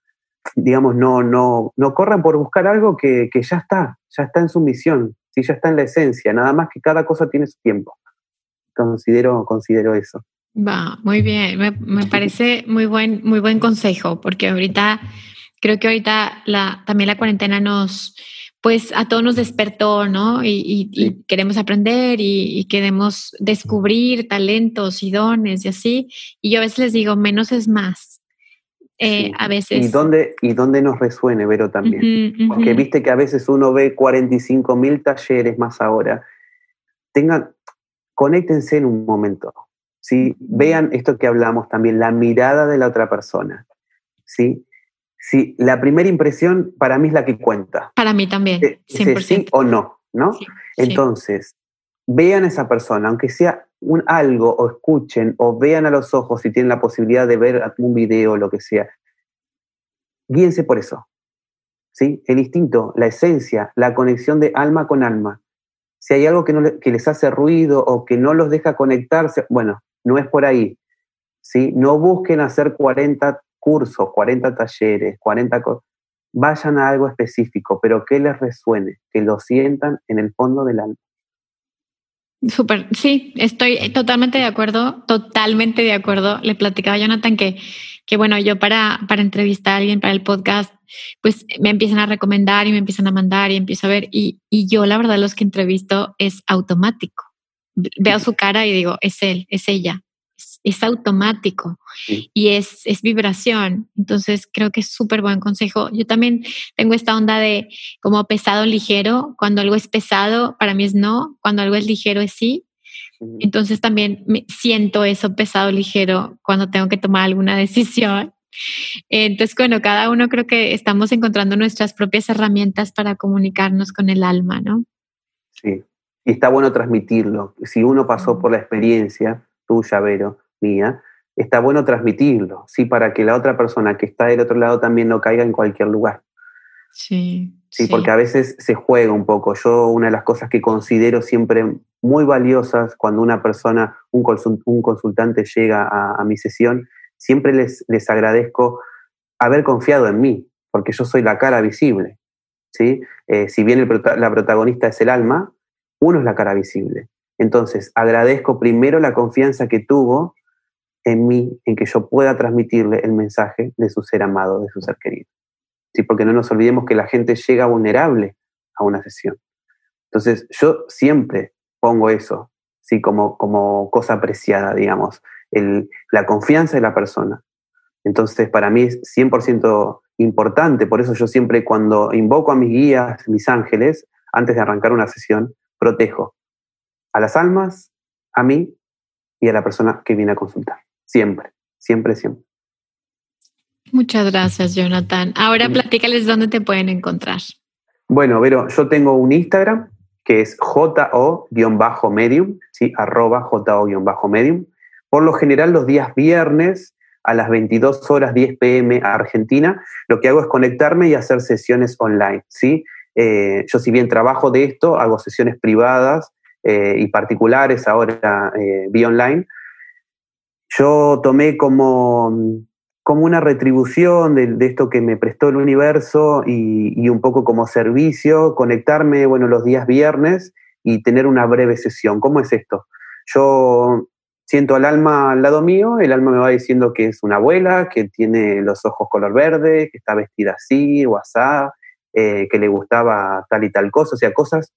[0.55, 4.59] digamos, no, no, no corran por buscar algo que, ya está, ya está en su
[4.59, 5.43] misión, ¿sí?
[5.43, 7.97] ya está en la esencia, nada más que cada cosa tiene su tiempo.
[8.83, 10.23] Considero, considero eso.
[10.55, 14.99] Va, muy bien, me, parece muy buen, muy buen consejo, porque ahorita,
[15.61, 18.15] creo que ahorita la, también la cuarentena nos,
[18.61, 20.43] pues a todos nos despertó, ¿no?
[20.43, 26.07] Y, queremos aprender y, y, queremos descubrir talentos y dones y así.
[26.41, 28.19] Y yo a veces les digo, menos es más.
[29.01, 29.85] Eh, a veces.
[29.85, 32.35] Y dónde, y dónde nos resuene, Vero, también.
[32.49, 36.25] Porque viste que a veces uno ve 45 mil talleres más ahora.
[37.13, 37.51] Tengan,
[38.19, 39.53] conéctense en un momento.
[40.01, 40.35] ¿sí?
[40.39, 43.65] Vean esto que hablamos también, la mirada de la otra persona.
[44.25, 44.67] ¿sí?
[45.17, 47.93] Sí, la primera impresión para mí es la que cuenta.
[47.95, 49.21] Para mí también, 100%.
[49.21, 50.31] Sí o no, ¿no?
[50.75, 51.55] Entonces,
[52.07, 56.41] vean a esa persona, aunque sea un algo o escuchen o vean a los ojos
[56.41, 58.89] si tienen la posibilidad de ver un video o lo que sea,
[60.27, 61.07] guíense por eso.
[61.93, 62.21] ¿sí?
[62.27, 65.39] El instinto, la esencia, la conexión de alma con alma.
[65.99, 69.45] Si hay algo que, no que les hace ruido o que no los deja conectarse,
[69.49, 70.77] bueno, no es por ahí.
[71.41, 71.71] ¿sí?
[71.75, 75.83] No busquen hacer 40 cursos, 40 talleres, 40 cosas.
[76.31, 80.79] Vayan a algo específico, pero que les resuene, que lo sientan en el fondo del
[80.79, 80.95] alma.
[82.47, 86.39] Súper, sí, estoy totalmente de acuerdo, totalmente de acuerdo.
[86.41, 87.57] Le platicaba a Jonathan que,
[88.05, 90.73] que bueno, yo para, para entrevistar a alguien para el podcast,
[91.21, 94.07] pues me empiezan a recomendar y me empiezan a mandar y empiezo a ver.
[94.11, 97.25] Y, y yo, la verdad, los que entrevisto es automático.
[97.75, 100.03] Veo su cara y digo, es él, es ella
[100.63, 103.89] es, automático y es, es vibración.
[103.97, 105.89] Entonces creo que es súper buen consejo.
[105.91, 106.43] Yo también
[106.75, 107.69] tengo esta onda de
[108.01, 109.35] como pesado ligero.
[109.37, 111.37] Cuando algo es pesado, para mí es no.
[111.41, 112.65] Cuando algo es ligero es sí.
[113.39, 118.33] Entonces también me siento eso pesado ligero cuando tengo que tomar alguna decisión.
[119.09, 124.23] Entonces, bueno, cada uno creo que estamos encontrando nuestras propias herramientas para comunicarnos con el
[124.23, 124.83] alma, ¿no?
[125.51, 125.83] Sí,
[126.25, 127.55] y está bueno transmitirlo.
[127.63, 131.01] Si uno pasó por la experiencia, tuya, Vero, mía,
[131.35, 132.85] está bueno transmitirlo, ¿sí?
[132.85, 135.87] Para que la otra persona que está del otro lado también no caiga en cualquier
[135.87, 136.21] lugar.
[136.91, 137.87] Sí, ¿sí?
[137.87, 139.53] Porque a veces se juega un poco.
[139.53, 141.65] Yo una de las cosas que considero siempre
[142.01, 144.23] muy valiosas cuando una persona, un,
[144.81, 146.87] consultante llega a, mi sesión,
[147.17, 148.81] siempre les, les agradezco
[149.39, 152.17] haber confiado en mí, porque yo soy la cara visible.
[152.71, 153.01] ¿sí?
[153.27, 153.87] Eh, si bien
[154.17, 155.53] la protagonista es el alma,
[156.01, 157.07] uno es la cara visible.
[157.37, 160.35] Entonces, agradezco primero la confianza que tuvo
[161.03, 164.81] en mí, en que yo pueda transmitirle el mensaje de su ser amado, de su
[164.81, 165.29] ser querido.
[165.93, 166.03] ¿Sí?
[166.03, 168.35] Porque no nos olvidemos que la gente llega vulnerable
[168.75, 169.37] a una sesión.
[170.11, 173.01] Entonces, yo siempre pongo eso, ¿sí?
[173.01, 175.21] como, como cosa apreciada, digamos,
[175.51, 177.43] el, la confianza de la persona.
[178.03, 183.27] Entonces, para mí es 100% importante, por eso yo siempre cuando invoco a mis guías,
[183.27, 186.35] mis ángeles, antes de arrancar una sesión, protejo
[187.13, 187.91] a las almas,
[188.33, 188.75] a mí
[189.39, 190.79] y a la persona que viene a consultar.
[191.09, 191.49] Siempre,
[191.79, 192.43] siempre, siempre.
[193.91, 195.33] Muchas gracias, Jonathan.
[195.35, 197.39] Ahora platícales dónde te pueden encontrar.
[198.07, 199.89] Bueno, Vero, yo tengo un Instagram
[200.23, 202.93] que es jo-medium, ¿sí?
[202.95, 204.65] arroba jo-medium.
[205.09, 206.93] Por lo general, los días viernes
[207.23, 211.41] a las 22 horas 10 pm a Argentina, lo que hago es conectarme y hacer
[211.41, 212.43] sesiones online.
[212.49, 212.83] ¿sí?
[213.15, 216.31] Eh, yo si bien trabajo de esto, hago sesiones privadas
[216.61, 219.47] eh, y particulares ahora eh, vía online.
[220.77, 222.31] Yo tomé como,
[223.03, 228.55] como una retribución de, esto que me prestó el universo y, un poco como servicio,
[228.55, 230.53] conectarme bueno, los días viernes
[230.83, 232.19] y tener una breve sesión.
[232.19, 232.85] ¿Cómo es esto?
[233.25, 234.07] Yo
[234.45, 237.89] siento al alma al lado mío, el alma me va diciendo que es una abuela,
[237.89, 241.73] que tiene los ojos color verde, que está vestida así o asá,
[242.13, 244.73] eh, que le gustaba tal y tal cosa, o sea, cosas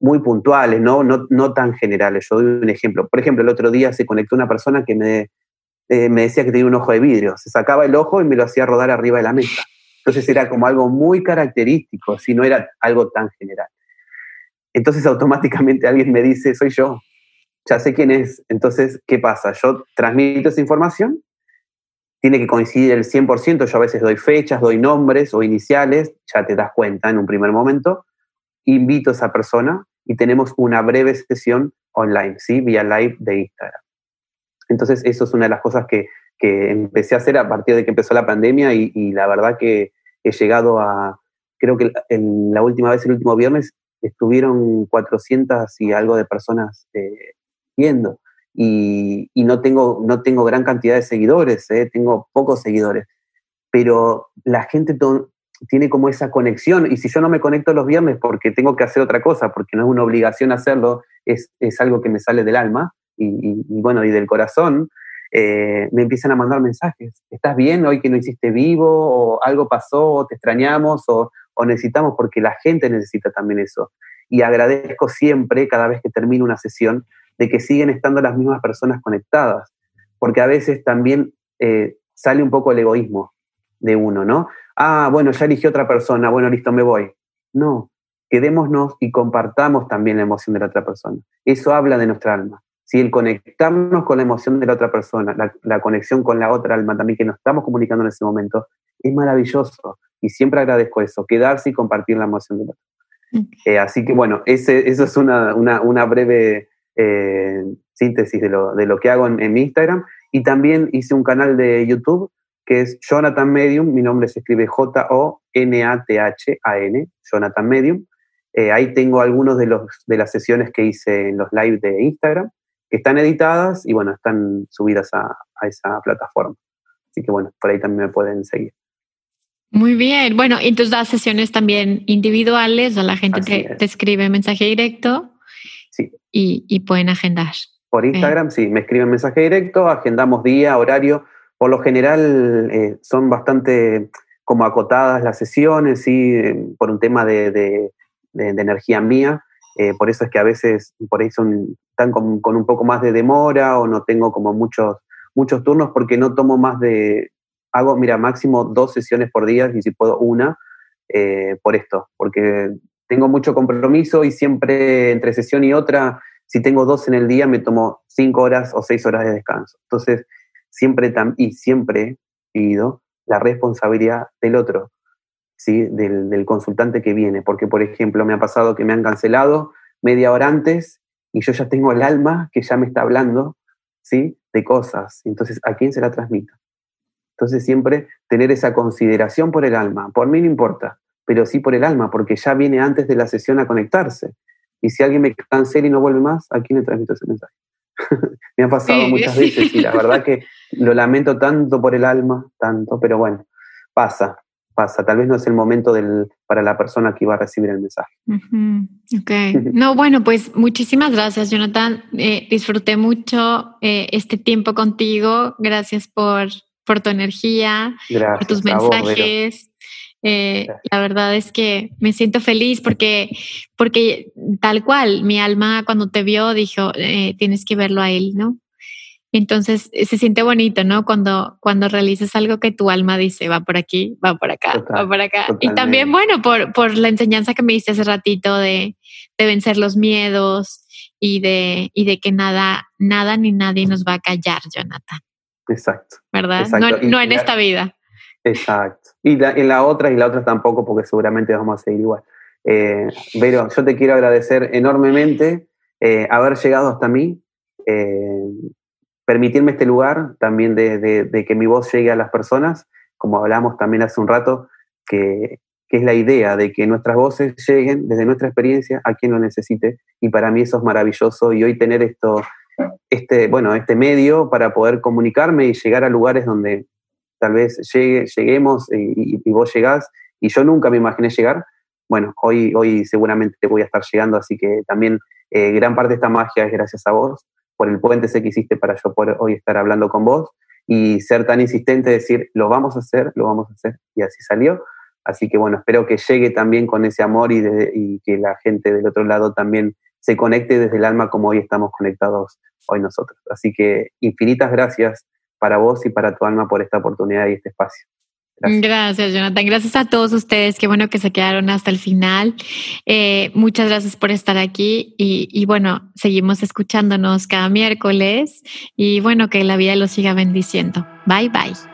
[0.00, 1.04] muy puntuales, ¿no?
[1.04, 2.26] No, no tan generales.
[2.30, 3.06] Yo doy un ejemplo.
[3.08, 5.30] Por ejemplo, el otro día se conectó una persona que me,
[5.88, 7.36] eh, me decía que tenía un ojo de vidrio.
[7.36, 9.62] Se sacaba el ojo y me lo hacía rodar arriba de la mesa.
[9.98, 13.68] Entonces era como algo muy característico, si no era algo tan general.
[14.72, 17.00] Entonces automáticamente alguien me dice, soy yo,
[17.68, 18.42] ya sé quién es.
[18.48, 19.52] Entonces, ¿qué pasa?
[19.52, 21.22] Yo transmito esa información,
[22.20, 26.46] tiene que coincidir el 100%, yo a veces doy fechas, doy nombres o iniciales, ya
[26.46, 28.06] te das cuenta en un primer momento,
[28.64, 32.60] invito a esa persona y tenemos una breve sesión online, ¿sí?
[32.60, 33.80] Vía live de Instagram.
[34.68, 37.84] Entonces, eso es una de las cosas que, que empecé a hacer a partir de
[37.84, 39.92] que empezó la pandemia y, la verdad que
[40.24, 41.20] he llegado a,
[41.58, 46.88] creo que en la última vez, el último viernes, estuvieron 400 y algo de personas
[46.94, 47.34] eh,
[48.54, 51.88] y, no, tengo, no tengo gran cantidad de seguidores, ¿eh?
[51.92, 53.06] tengo pocos seguidores,
[53.70, 54.94] pero la gente
[55.68, 58.84] tiene como esa conexión y si yo no me conecto los viernes porque tengo que
[58.84, 62.44] hacer otra cosa, porque no es una obligación hacerlo, es, es algo que me sale
[62.44, 64.88] del alma y, bueno, y del corazón,
[65.32, 67.22] eh, me empiezan a mandar mensajes.
[67.30, 68.86] ¿Estás bien hoy que no hiciste vivo?
[68.88, 70.12] ¿O algo pasó?
[70.12, 71.04] ¿O te extrañamos?
[71.08, 72.14] O, o, necesitamos?
[72.16, 73.92] Porque la gente necesita también eso.
[74.30, 77.04] Y agradezco siempre, cada vez que termino una sesión,
[77.38, 79.70] de que siguen estando las mismas personas conectadas,
[80.18, 83.32] porque a veces también eh, sale un poco el egoísmo
[83.80, 84.48] de uno, ¿no?
[84.82, 87.12] Ah, bueno, ya eligió otra persona, bueno, listo, me voy.
[87.52, 87.90] No,
[88.30, 91.18] quedémonos y compartamos también la emoción de la otra persona.
[91.44, 92.62] Eso habla de nuestra alma.
[92.84, 96.76] Si el conectarnos con la emoción de la otra persona, la, conexión con la otra
[96.76, 98.68] alma también que nos estamos comunicando en ese momento,
[99.00, 99.98] es maravilloso.
[100.22, 103.50] Y siempre agradezco eso, quedarse y compartir la emoción de la otra.
[103.66, 107.62] Eh, así que bueno, ese, eso es una, una, una breve eh,
[107.92, 110.06] síntesis de lo, de lo, que hago en, mi Instagram.
[110.32, 112.30] Y también hice un canal de YouTube
[112.70, 113.92] que es Jonathan Medium.
[113.92, 115.08] Mi nombre se escribe J-O-N-A-T-H-A-N,
[117.32, 118.06] Jonathan Medium.
[118.52, 122.00] Eh, ahí tengo algunos de, los, de las sesiones que hice en los live de
[122.00, 122.48] Instagram,
[122.88, 126.54] que están editadas y bueno, están subidas a, a esa plataforma.
[127.10, 128.72] Así que bueno, por ahí también me pueden seguir.
[129.72, 130.36] Muy bien.
[130.36, 135.32] Bueno, y tus das sesiones también individuales, o la gente te, te, escribe mensaje directo
[136.30, 137.54] y, pueden agendar.
[137.88, 141.24] Por Instagram, sí, me escriben mensaje directo, agendamos día, horario.
[141.60, 144.08] Por lo general eh, son bastante
[144.44, 146.40] como acotadas las sesiones, sí,
[146.78, 147.92] por un tema de,
[148.32, 149.44] energía mía.
[149.76, 153.02] Eh, por eso es que a veces por ahí son, están con, un poco más
[153.02, 154.96] de demora o no tengo como muchos,
[155.34, 157.30] muchos turnos porque no tomo más de,
[157.72, 160.56] hago, mira, máximo dos sesiones por día y si puedo una,
[161.10, 162.70] eh, por esto, porque
[163.06, 167.46] tengo mucho compromiso y siempre entre sesión y otra, si tengo dos en el día,
[167.46, 169.76] me tomo cinco horas o seis horas de descanso.
[169.82, 170.24] Entonces,
[170.70, 172.18] siempre y siempre
[172.52, 174.90] pido la responsabilidad del otro,
[175.56, 175.86] ¿sí?
[175.90, 177.42] Del, consultante que viene.
[177.42, 181.00] Porque, por ejemplo, me ha pasado que me han cancelado media hora antes
[181.32, 183.56] y yo ya tengo el alma que ya me está hablando,
[184.02, 184.38] ¿sí?
[184.52, 185.20] De cosas.
[185.24, 186.54] Entonces, ¿a quién se la transmito?
[187.36, 190.10] Entonces, siempre tener esa consideración por el alma.
[190.10, 191.00] Por mí no importa
[191.30, 194.32] pero sí por el alma, porque ya viene antes de la sesión a conectarse.
[194.80, 197.54] Y si alguien me cancela y no vuelve más, ¿a quién le transmito ese mensaje?
[198.56, 202.46] me ha pasado muchas veces y la verdad que lo lamento tanto por el alma,
[202.58, 203.46] tanto, pero bueno,
[203.92, 204.36] pasa,
[204.74, 205.04] pasa.
[205.04, 207.80] Tal vez no es el momento del, para la persona que iba a recibir el
[207.80, 208.12] mensaje.
[209.72, 212.04] No, bueno, pues muchísimas gracias, Jonathan.
[212.16, 215.54] Eh, disfruté mucho eh, este tiempo contigo.
[215.58, 216.48] Gracias por,
[216.84, 219.69] por tu energía, por tus mensajes.
[220.22, 223.30] Eh, la verdad es que me siento feliz porque,
[223.76, 228.32] porque tal cual, mi alma cuando te vio dijo, eh, tienes que verlo a él,
[228.34, 228.58] ¿no?
[229.32, 231.04] Entonces eh, se siente bonito, ¿no?
[231.04, 235.06] Cuando, cuando realizas algo que tu alma dice, va por aquí, va por acá, va
[235.06, 235.56] por acá.
[235.60, 238.96] Y también, bueno, por, por la enseñanza que me diste hace ratito de,
[239.38, 240.84] de vencer los miedos
[241.20, 245.20] y de, y de que nada, nada ni nadie nos va a callar, Jonathan.
[245.68, 246.16] Exacto.
[246.32, 246.68] ¿Verdad?
[246.80, 247.96] No, no en esta vida.
[248.44, 249.10] Exacto.
[249.22, 252.22] Y en la otra y la otra tampoco, porque seguramente vamos a seguir igual.
[252.64, 255.68] Eh, Vero, yo te quiero agradecer enormemente
[256.00, 257.42] eh, haber llegado hasta mí,
[257.86, 258.48] eh,
[259.24, 262.86] permitirme este lugar también de, que mi voz llegue a las personas,
[263.16, 264.68] como hablamos también hace un rato,
[265.06, 269.32] que, que, es la idea de que nuestras voces lleguen desde nuestra experiencia a quien
[269.32, 269.98] lo necesite.
[270.20, 271.52] Y para mí eso es maravilloso.
[271.52, 272.42] Y hoy tener esto,
[273.10, 276.86] este, bueno, este medio para poder comunicarme y llegar a lugares donde
[277.40, 280.08] tal vez llegue, lleguemos y, vos llegás,
[280.40, 281.64] y yo nunca me imaginé llegar,
[282.08, 285.18] bueno, hoy, hoy seguramente te voy a estar llegando, así que también
[285.50, 288.48] eh, gran parte de esta magia es gracias a vos, por el puente ese que
[288.48, 290.50] hiciste para yo poder hoy estar hablando con vos
[290.86, 294.42] y ser tan insistente, decir, lo vamos a hacer, lo vamos a hacer, y así
[294.42, 294.84] salió.
[295.24, 299.06] Así que bueno, espero que llegue también con ese amor y que la gente del
[299.06, 303.38] otro lado también se conecte desde el alma como hoy estamos conectados hoy nosotros.
[303.50, 305.26] Así que infinitas gracias
[305.60, 308.06] para vos y para tu alma por esta oportunidad y este espacio.
[308.60, 309.32] Gracias.
[309.32, 309.64] Jonathan.
[309.64, 310.78] Gracias a todos ustedes.
[310.78, 312.54] Qué bueno que se quedaron hasta el final.
[313.06, 318.62] Eh, muchas gracias por estar aquí y, y, bueno, seguimos escuchándonos cada miércoles
[318.96, 321.06] y bueno, que la vida los siga bendiciendo.
[321.26, 321.89] Bye bye.